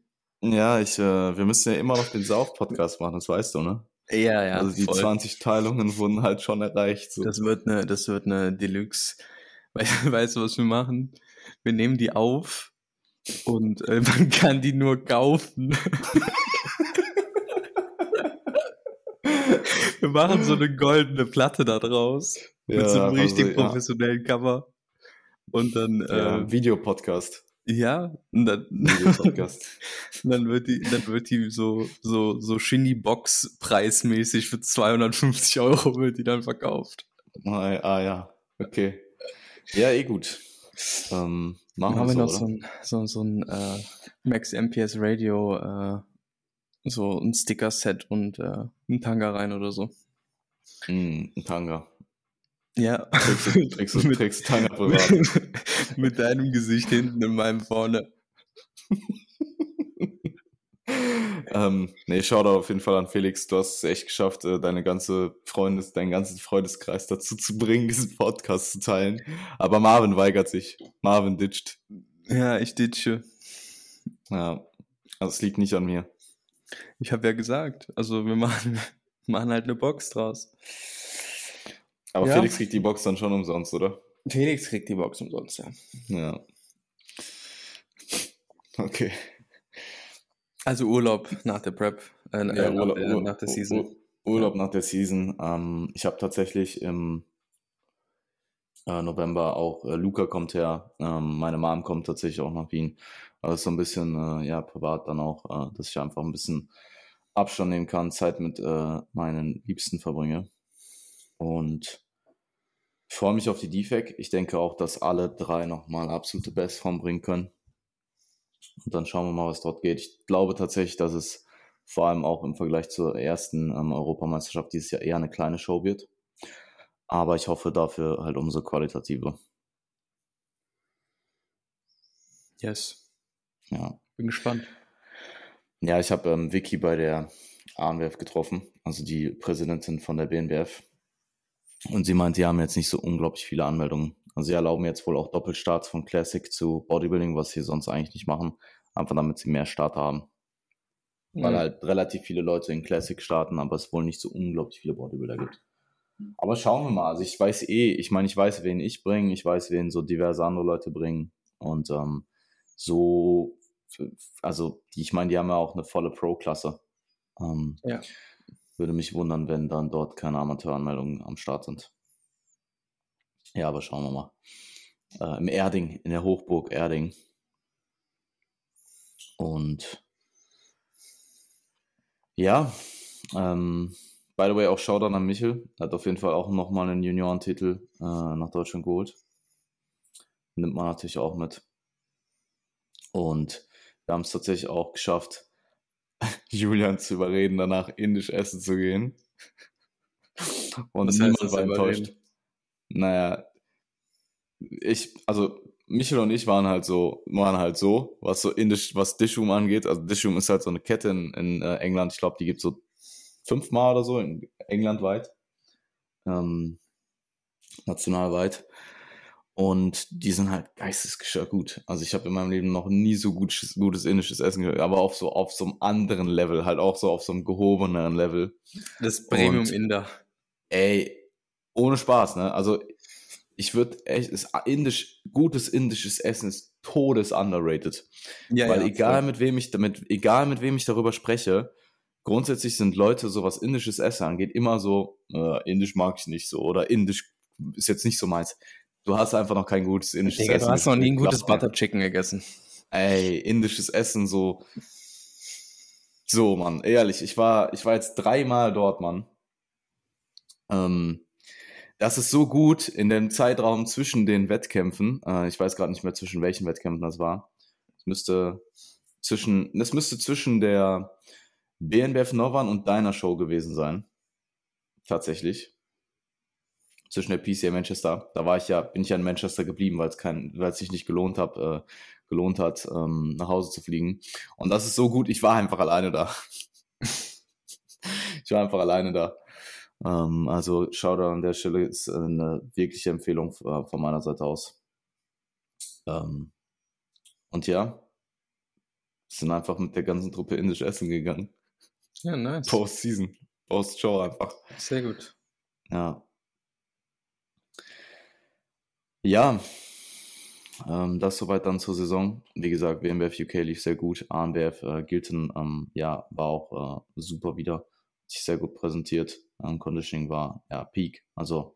Ja, 0.41 0.80
ich, 0.80 0.98
äh, 0.98 1.38
wir 1.38 1.46
müssen 1.46 1.74
ja 1.74 1.80
immer 1.80 1.98
noch 1.98 2.10
den 2.10 2.24
Sauf-Podcast 2.24 3.00
machen, 3.00 3.15
das 3.15 3.30
weißt 3.30 3.56
du, 3.56 3.62
ne? 3.62 3.86
Ja, 4.10 4.44
ja. 4.46 4.58
Also 4.58 4.76
die 4.76 4.84
voll. 4.84 4.96
20 4.96 5.39
Teilungen 5.39 5.98
wurden 5.98 6.22
halt 6.22 6.41
schon 6.41 6.62
erreicht. 6.62 7.13
So. 7.13 7.24
Das 7.24 7.39
wird 7.41 7.67
eine, 7.67 7.86
das 7.86 8.08
wird 8.08 8.26
eine 8.26 8.52
Deluxe. 8.52 9.15
Weißt 9.74 10.36
du, 10.36 10.41
was 10.41 10.58
wir 10.58 10.65
machen? 10.65 11.13
Wir 11.63 11.72
nehmen 11.72 11.98
die 11.98 12.12
auf 12.12 12.71
und 13.46 13.88
äh, 13.88 14.02
man 14.18 14.30
kann 14.30 14.62
die 14.62 14.74
nur 14.74 15.04
kaufen. 15.04 15.76
wir 20.00 20.10
machen 20.10 20.44
so 20.44 20.54
eine 20.56 20.76
goldene 20.76 21.26
Platte 21.26 21.66
da 21.66 21.80
draus. 21.80 22.38
Ja, 22.68 22.78
mit 22.78 22.90
so 22.90 23.02
einem 23.02 23.16
richtig 23.16 23.48
so, 23.48 23.54
professionellen 23.54 24.22
ja. 24.22 24.28
Cover. 24.28 24.68
Und 25.52 25.76
dann. 25.76 26.06
Ja, 26.08 26.40
äh, 26.40 26.52
Videopodcast. 26.52 27.46
Ja, 27.66 28.18
und 28.32 28.46
dann, 28.48 28.66
dann 30.24 30.50
wird 30.50 30.68
die, 30.68 30.82
dann 30.82 31.06
wird 31.08 31.30
die 31.30 31.52
so, 31.52 31.88
so, 32.02 32.40
so 32.40 32.58
Shindy-Box 32.58 33.58
preismäßig 33.60 34.50
für 34.50 34.60
250 34.60 35.60
Euro 35.60 35.96
wird 35.96 36.18
die 36.18 36.24
dann 36.24 36.42
verkauft. 36.42 37.06
Ah, 37.46 37.76
ah 37.78 38.02
ja, 38.02 38.34
okay. 38.58 39.00
Ja, 39.74 39.92
eh 39.92 40.04
gut. 40.04 40.40
Ähm, 41.12 41.58
machen 41.82 42.00
haben 42.00 42.08
wir 42.10 42.15
noch 42.15 42.30
so 42.30 42.46
ein, 42.46 42.65
so, 42.82 43.06
so 43.06 43.24
ein 43.24 43.44
äh, 43.44 43.80
Max 44.24 44.54
MPS 44.54 44.96
Radio, 44.98 45.58
äh, 45.58 46.00
so 46.86 47.20
ein 47.20 47.34
Sticker-Set 47.34 48.10
und 48.10 48.39
äh, 48.39 48.65
ein 48.88 49.02
Tanga 49.02 49.32
rein 49.32 49.52
oder 49.52 49.72
so. 49.72 49.89
Mm, 50.88 51.26
ein 51.36 51.44
Tanga. 51.46 51.88
Ja. 52.78 53.06
Trägst 53.06 53.56
du, 53.56 53.70
trägst 53.70 53.96
du, 53.96 54.00
trägst 54.13 54.46
Tanga 54.46 54.70
privat. 54.70 55.98
mit 55.98 56.20
deinem 56.20 56.52
Gesicht 56.52 56.89
hinten 56.89 57.22
in 57.22 57.36
meinem 57.36 57.60
vorne. 57.60 58.12
Ähm, 61.54 61.94
nee, 62.08 62.24
schau 62.24 62.44
da 62.44 62.52
auf 62.52 62.70
jeden 62.70 62.80
Fall 62.80 62.98
an 62.98 63.08
Felix. 63.08 63.48
Du 63.48 63.58
hast 63.58 63.78
es 63.78 63.84
echt 63.84 64.06
geschafft, 64.06 64.46
äh, 64.46 64.60
deine 64.60 64.84
ganze 64.84 65.36
Freundes, 65.46 65.94
deinen 65.94 66.12
ganzen 66.12 66.38
Freundeskreis 66.38 67.08
dazu 67.08 67.36
zu 67.36 67.58
bringen, 67.58 67.88
diesen 67.90 68.18
Podcast 68.18 68.74
zu 68.74 68.80
teilen. 68.80 69.22
Aber 69.60 69.80
Marvin 69.80 70.16
weigert 70.16 70.50
sich. 70.50 70.78
Marvin 71.02 71.38
ditcht. 71.38 71.80
Ja, 72.28 72.60
ich 72.60 72.76
ditche. 72.76 73.24
Ja, 74.30 74.66
also 75.20 75.34
es 75.34 75.42
liegt 75.42 75.58
nicht 75.58 75.74
an 75.74 75.86
mir. 75.86 76.10
Ich 77.00 77.12
habe 77.12 77.28
ja 77.28 77.34
gesagt, 77.34 77.88
also 77.96 78.26
wir 78.26 78.36
machen, 78.36 78.80
machen 79.28 79.52
halt 79.52 79.66
eine 79.66 79.76
Box 79.76 80.10
draus. 80.12 80.52
Aber 82.14 82.28
ja. 82.28 82.36
Felix 82.36 82.58
kriegt 82.58 82.74
die 82.74 82.80
Box 82.80 83.04
dann 83.04 83.18
schon 83.18 83.32
umsonst, 83.32 83.74
oder? 83.74 84.02
Felix 84.28 84.70
kriegt 84.70 84.90
die 84.90 84.96
Box 84.96 85.22
umsonst, 85.22 85.60
ja. 85.60 85.72
Ja. 86.08 86.46
Okay. 88.78 89.12
Also 90.65 90.86
Urlaub 90.86 91.30
nach 91.43 91.62
der 91.62 91.71
Prep, 91.71 92.02
äh, 92.32 92.45
ja, 92.45 92.54
äh, 92.54 92.71
Urlaub, 92.71 92.97
nach, 92.97 93.04
äh, 93.04 93.21
nach, 93.21 93.38
der 93.38 93.47
Season. 93.47 93.95
Urlaub 94.26 94.56
nach 94.56 94.69
der 94.69 94.82
Season. 94.82 95.36
Ähm, 95.41 95.89
ich 95.93 96.06
habe 96.06 96.17
tatsächlich 96.17 96.82
im 96.82 97.24
äh, 98.86 99.02
November 99.02 99.58
auch, 99.58 99.86
äh, 99.86 99.95
Luca 99.95 100.28
kommt 100.28 100.54
her, 100.54 100.93
ähm, 101.00 101.38
meine 101.39 101.58
Mom 101.58 101.84
kommt 101.84 102.06
tatsächlich 102.06 102.41
auch 102.41 102.54
nach 102.54 102.71
Wien. 102.71 102.97
Also 103.41 103.56
so 103.56 103.69
ein 103.71 103.78
bisschen, 103.78 104.15
äh, 104.15 104.45
ja, 104.47 104.62
privat 104.62 105.08
dann 105.08 105.19
auch, 105.19 105.45
äh, 105.45 105.76
dass 105.76 105.89
ich 105.89 105.97
einfach 105.97 106.24
ein 106.24 106.32
bisschen 106.32 106.69
Abstand 107.34 107.71
nehmen 107.71 107.88
kann, 107.88 108.12
Zeit 108.12 108.39
mit 108.39 108.60
äh, 108.60 109.00
meinen 109.13 109.63
Liebsten 109.65 110.00
verbringe. 110.00 110.50
Und 111.38 112.04
ich 113.10 113.15
freue 113.15 113.34
mich 113.34 113.50
auf 113.50 113.60
die 113.60 113.69
Defect. 113.69 114.19
Ich 114.19 114.30
denke 114.30 114.60
auch, 114.60 114.78
dass 114.78 115.02
alle 115.02 115.30
drei 115.30 115.65
nochmal 115.65 116.10
absolute 116.10 116.52
Bestform 116.52 117.00
bringen 117.00 117.21
können. 117.21 117.52
Und 118.86 118.93
dann 118.93 119.06
schauen 119.06 119.28
wir 119.28 119.34
mal, 119.34 119.47
was 119.47 119.62
dort 119.62 119.82
geht. 119.82 120.00
Ich 120.00 120.26
glaube 120.26 120.56
tatsächlich, 120.56 120.97
dass 120.97 121.13
es 121.13 121.45
vor 121.86 122.08
allem 122.08 122.26
auch 122.26 122.43
im 122.43 122.56
Vergleich 122.56 122.89
zur 122.89 123.19
ersten 123.19 123.71
ähm, 123.71 123.91
Europameisterschaft 123.91 124.74
dieses 124.74 124.91
Jahr 124.91 125.02
eher 125.02 125.15
eine 125.17 125.30
kleine 125.30 125.58
Show 125.58 125.84
wird. 125.84 126.08
Aber 127.08 127.36
ich 127.36 127.47
hoffe 127.47 127.71
dafür 127.71 128.24
halt 128.24 128.38
umso 128.38 128.62
qualitativer. 128.62 129.38
Yes. 132.62 133.12
Ja. 133.69 134.00
Bin 134.15 134.28
gespannt. 134.28 134.65
Ja, 135.82 136.00
ich 136.00 136.12
habe 136.12 136.30
ähm, 136.30 136.54
Vicky 136.54 136.78
bei 136.78 136.95
der 136.95 137.30
ANWF 137.76 138.17
getroffen, 138.17 138.67
also 138.84 139.04
die 139.04 139.32
Präsidentin 139.32 140.00
von 140.00 140.17
der 140.17 140.28
BNBF. 140.28 140.84
Und 141.89 142.06
sie 142.06 142.13
meint, 142.13 142.36
sie 142.36 142.45
haben 142.45 142.60
jetzt 142.60 142.78
nicht 142.78 142.89
so 142.89 143.00
unglaublich 143.00 143.45
viele 143.45 143.65
Anmeldungen. 143.65 144.15
Also 144.36 144.48
sie 144.48 144.54
erlauben 144.54 144.86
jetzt 144.86 145.06
wohl 145.08 145.17
auch 145.17 145.32
Doppelstarts 145.32 145.88
von 145.88 146.06
Classic 146.06 146.52
zu 146.52 146.86
Bodybuilding, 146.88 147.36
was 147.36 147.52
sie 147.52 147.62
sonst 147.62 147.88
eigentlich 147.88 148.13
nicht 148.13 148.28
machen. 148.28 148.54
Einfach 148.94 149.15
damit 149.15 149.38
sie 149.38 149.50
mehr 149.50 149.65
Start 149.65 149.96
haben. 149.96 150.24
Mhm. 151.34 151.44
Weil 151.44 151.58
halt 151.58 151.84
relativ 151.84 152.24
viele 152.24 152.41
Leute 152.41 152.74
in 152.74 152.84
Classic 152.84 153.22
starten, 153.22 153.60
aber 153.60 153.76
es 153.76 153.91
wohl 153.94 154.04
nicht 154.04 154.22
so 154.22 154.30
unglaublich 154.30 154.80
viele 154.80 154.94
Bodybuilder 154.94 155.38
gibt. 155.38 155.62
Aber 156.38 156.56
schauen 156.56 156.86
wir 156.86 156.91
mal. 156.91 157.10
Also 157.10 157.24
ich 157.24 157.39
weiß 157.39 157.67
eh, 157.70 157.91
ich 157.94 158.12
meine, 158.12 158.28
ich 158.28 158.38
weiß, 158.38 158.63
wen 158.63 158.80
ich 158.80 159.04
bringe, 159.04 159.34
ich 159.34 159.44
weiß, 159.44 159.72
wen 159.72 159.91
so 159.91 160.02
diverse 160.02 160.44
andere 160.44 160.65
Leute 160.65 160.91
bringen. 160.91 161.32
Und 161.58 161.89
ähm, 161.89 162.26
so, 162.76 163.58
also 164.41 164.82
die, 164.96 165.02
ich 165.02 165.13
meine, 165.13 165.30
die 165.30 165.38
haben 165.38 165.50
ja 165.50 165.56
auch 165.56 165.74
eine 165.74 165.84
volle 165.84 166.12
Pro-Klasse. 166.12 166.80
Ähm, 167.39 167.78
ja. 167.84 168.02
Würde 168.78 168.94
mich 168.94 169.13
wundern, 169.13 169.48
wenn 169.48 169.70
dann 169.70 169.89
dort 169.89 170.15
keine 170.15 170.39
Amateuranmeldungen 170.39 171.22
am 171.24 171.38
Start 171.38 171.65
sind. 171.65 171.91
Ja, 173.54 173.68
aber 173.68 173.82
schauen 173.82 174.04
wir 174.04 174.12
mal. 174.12 174.32
Äh, 175.20 175.38
Im 175.38 175.48
Erding, 175.48 176.00
in 176.04 176.12
der 176.12 176.24
Hochburg 176.24 176.72
Erding. 176.72 177.14
Und 179.38 180.04
ja, 182.36 182.72
ähm, 183.36 183.96
by 184.38 184.46
the 184.48 184.56
way, 184.56 184.68
auch 184.68 184.80
Shoutout 184.80 185.14
an 185.14 185.26
Michel. 185.26 185.68
Hat 185.80 185.94
auf 185.94 186.06
jeden 186.06 186.18
Fall 186.18 186.34
auch 186.34 186.50
nochmal 186.50 186.90
einen 186.90 187.04
Juniorentitel 187.04 187.88
äh, 188.00 188.04
nach 188.04 188.52
Deutschland 188.52 188.86
geholt. 188.86 189.16
Nimmt 190.56 190.74
man 190.74 190.86
natürlich 190.86 191.18
auch 191.18 191.36
mit. 191.36 191.64
Und 193.12 193.68
wir 194.06 194.14
haben 194.14 194.22
es 194.22 194.32
tatsächlich 194.32 194.70
auch 194.70 194.94
geschafft, 194.94 195.46
Julian 196.50 197.00
zu 197.00 197.16
überreden, 197.16 197.58
danach 197.58 197.90
indisch 197.98 198.30
essen 198.30 198.62
zu 198.62 198.76
gehen. 198.76 199.16
Und 200.94 201.08
Was 201.08 201.18
niemand 201.18 201.52
war 201.52 201.62
enttäuscht. 201.62 202.14
Naja, 202.93 203.45
ich, 204.60 205.13
also 205.25 205.60
Michel 205.88 206.19
und 206.19 206.32
ich 206.32 206.47
waren 206.47 206.67
halt 206.67 206.86
so, 206.86 207.23
waren 207.25 207.58
halt 207.58 207.77
so, 207.77 208.17
was 208.21 208.41
so 208.41 208.51
indisch, 208.51 208.95
was 208.95 209.17
Dishum 209.17 209.51
angeht. 209.51 209.86
Also 209.86 210.01
Dishum 210.01 210.38
ist 210.38 210.49
halt 210.49 210.63
so 210.63 210.69
eine 210.69 210.80
Kette 210.80 211.10
in, 211.10 211.34
in 211.34 211.62
äh, 211.62 211.77
England. 211.77 212.13
Ich 212.13 212.19
glaube, 212.19 212.38
die 212.39 212.45
gibt 212.45 212.58
es 212.58 212.63
so 212.63 212.82
fünfmal 213.43 213.93
oder 213.93 214.04
so 214.04 214.19
in 214.19 214.49
England 214.67 215.01
weit. 215.01 215.32
Ähm, 216.25 216.80
nationalweit. 217.86 218.65
Und 219.54 220.08
die 220.12 220.32
sind 220.32 220.49
halt 220.49 220.73
geistesgeschirr 220.75 221.45
gut. 221.45 221.82
Also 221.86 222.04
ich 222.04 222.13
habe 222.13 222.27
in 222.27 222.34
meinem 222.34 222.51
Leben 222.51 222.71
noch 222.71 222.88
nie 222.88 223.15
so 223.15 223.34
gutes, 223.34 223.75
gutes 223.75 224.06
indisches 224.06 224.39
Essen 224.39 224.63
gehört, 224.63 224.80
aber 224.80 224.99
auf 224.99 225.15
so 225.15 225.32
auf 225.32 225.51
so 225.51 225.65
einem 225.65 225.75
anderen 225.82 226.27
Level, 226.27 226.63
halt 226.63 226.80
auch 226.80 226.95
so 226.95 227.12
auf 227.12 227.21
so 227.21 227.34
einem 227.34 227.43
gehobeneren 227.43 228.15
Level. 228.15 228.56
Das 229.01 229.27
Premium 229.27 229.60
Und, 229.60 229.71
Inder. 229.71 230.08
Ey, 230.69 231.21
ohne 231.74 231.98
Spaß, 231.98 232.36
ne? 232.36 232.54
Also 232.54 232.84
ich 233.56 233.76
würde 233.76 234.04
echt, 234.06 234.30
ist 234.30 234.50
indisch, 234.66 235.22
gutes 235.32 235.68
indisches 235.68 236.20
Essen 236.20 236.50
ist 236.50 236.74
todes 236.82 237.32
underrated. 237.32 238.08
Ja, 238.50 238.68
Weil 238.70 238.82
ja, 238.82 238.88
egal 238.88 239.14
voll. 239.16 239.22
mit 239.24 239.40
wem 239.40 239.58
ich 239.58 239.72
damit, 239.72 240.04
egal 240.10 240.46
mit 240.48 240.62
wem 240.62 240.78
ich 240.78 240.86
darüber 240.86 241.12
spreche, 241.12 241.72
grundsätzlich 242.24 242.76
sind 242.78 242.96
Leute, 242.96 243.30
so 243.30 243.44
was 243.44 243.58
indisches 243.58 244.00
Essen 244.00 244.24
angeht, 244.24 244.52
immer 244.54 244.80
so, 244.80 245.20
äh, 245.34 245.70
indisch 245.70 245.96
mag 245.96 246.16
ich 246.18 246.28
nicht 246.28 246.50
so 246.50 246.60
oder 246.60 246.90
indisch 246.90 247.34
ist 247.76 247.88
jetzt 247.88 248.06
nicht 248.06 248.18
so 248.18 248.28
meins. 248.28 248.58
Du 249.04 249.18
hast 249.18 249.34
einfach 249.34 249.56
noch 249.56 249.66
kein 249.66 249.84
gutes 249.84 250.14
indisches 250.14 250.42
Digga, 250.42 250.56
Essen. 250.56 250.68
Du 250.68 250.72
hast 250.72 250.86
noch 250.86 250.96
nie 250.96 251.12
ein 251.12 251.16
gutes 251.16 251.46
Butter 251.46 251.72
Chicken 251.72 252.00
gegessen. 252.00 252.44
Ey, 252.90 253.38
indisches 253.38 253.90
Essen 253.90 254.28
so. 254.28 254.64
So, 256.26 256.56
Mann, 256.56 256.82
ehrlich, 256.82 257.22
ich 257.22 257.38
war, 257.38 257.74
ich 257.74 257.84
war 257.86 257.94
jetzt 257.94 258.16
dreimal 258.16 258.72
dort, 258.72 259.02
Mann. 259.02 259.28
Ähm, 260.70 261.26
das 262.02 262.18
ist 262.18 262.32
so 262.32 262.48
gut 262.48 262.88
in 262.88 263.10
dem 263.10 263.30
Zeitraum 263.30 263.86
zwischen 263.86 264.26
den 264.26 264.50
Wettkämpfen. 264.50 265.22
Äh, 265.24 265.48
ich 265.48 265.60
weiß 265.60 265.76
gerade 265.76 265.92
nicht 265.92 266.04
mehr, 266.04 266.16
zwischen 266.16 266.42
welchen 266.42 266.66
Wettkämpfen 266.66 267.04
das 267.04 267.20
war. 267.20 267.52
Es 267.96 268.08
müsste 268.08 268.60
zwischen, 269.22 269.70
das 269.76 269.94
müsste 269.94 270.18
zwischen 270.18 270.62
der 270.62 271.16
BNBF 271.78 272.34
Novan 272.34 272.70
und 272.70 272.88
deiner 272.88 273.14
Show 273.14 273.38
gewesen 273.38 273.76
sein. 273.76 274.06
Tatsächlich 275.08 275.76
zwischen 277.12 277.30
der 277.30 277.38
PCA 277.38 277.70
Manchester. 277.70 278.32
Da 278.34 278.48
war 278.48 278.58
ich 278.58 278.68
ja, 278.68 278.82
bin 278.82 279.04
ich 279.04 279.10
ja 279.10 279.16
in 279.16 279.24
Manchester 279.24 279.64
geblieben, 279.64 280.00
weil 280.00 280.10
es 280.10 280.18
kein, 280.18 280.54
weil 280.56 280.72
es 280.72 280.80
sich 280.80 280.92
nicht 280.92 281.06
gelohnt 281.06 281.38
hat, 281.38 281.56
äh, 281.58 281.82
gelohnt 282.30 282.58
hat, 282.58 282.88
ähm, 282.92 283.36
nach 283.38 283.48
Hause 283.48 283.70
zu 283.70 283.82
fliegen. 283.82 284.22
Und 284.58 284.72
das 284.72 284.88
ist 284.88 284.96
so 284.96 285.12
gut, 285.12 285.30
ich 285.30 285.44
war 285.44 285.56
einfach 285.56 285.78
alleine 285.78 286.12
da. 286.12 286.36
ich 287.02 288.50
war 288.50 288.64
einfach 288.64 288.80
alleine 288.80 289.14
da. 289.14 289.36
Ähm, 290.04 290.48
also 290.48 290.92
Shoutout 290.92 291.32
an 291.32 291.42
der 291.42 291.54
Stelle 291.54 291.86
ist 291.86 292.10
eine 292.10 292.62
wirkliche 292.76 293.10
Empfehlung 293.10 293.50
äh, 293.50 293.86
von 293.86 294.02
meiner 294.02 294.22
Seite 294.22 294.44
aus. 294.44 294.82
Ähm, 296.08 296.52
und 297.52 297.68
ja, 297.68 298.02
sind 299.30 299.52
einfach 299.52 299.78
mit 299.78 299.96
der 299.96 300.04
ganzen 300.04 300.32
Truppe 300.32 300.56
indisch 300.56 300.82
essen 300.82 301.10
gegangen. 301.10 301.54
Ja, 302.24 302.36
nice. 302.36 302.68
Post-Season. 302.68 303.38
Post-Show 303.68 304.22
einfach. 304.22 304.54
Sehr 304.78 305.02
gut. 305.02 305.36
Ja. 305.90 306.24
Ja, 309.24 309.60
ähm, 310.88 311.20
das 311.20 311.38
soweit 311.38 311.66
dann 311.66 311.80
zur 311.80 311.96
Saison. 311.96 312.42
Wie 312.56 312.70
gesagt, 312.70 313.04
WMWF 313.04 313.40
UK 313.40 313.54
lief 313.64 313.82
sehr 313.82 313.96
gut. 313.96 314.26
ANWF 314.30 314.84
äh, 314.84 315.04
Gilton 315.04 315.52
ähm, 315.56 315.92
ja, 315.94 316.26
war 316.32 316.48
auch 316.48 317.06
äh, 317.16 317.22
super 317.22 317.56
wieder. 317.58 317.76
Hat 317.76 317.86
sich 318.28 318.44
sehr 318.44 318.58
gut 318.58 318.76
präsentiert. 318.76 319.38
Ähm, 319.63 319.80
Conditioning 319.80 320.30
war 320.30 320.63
ja 320.69 320.84
Peak. 320.86 321.24
Also 321.36 321.76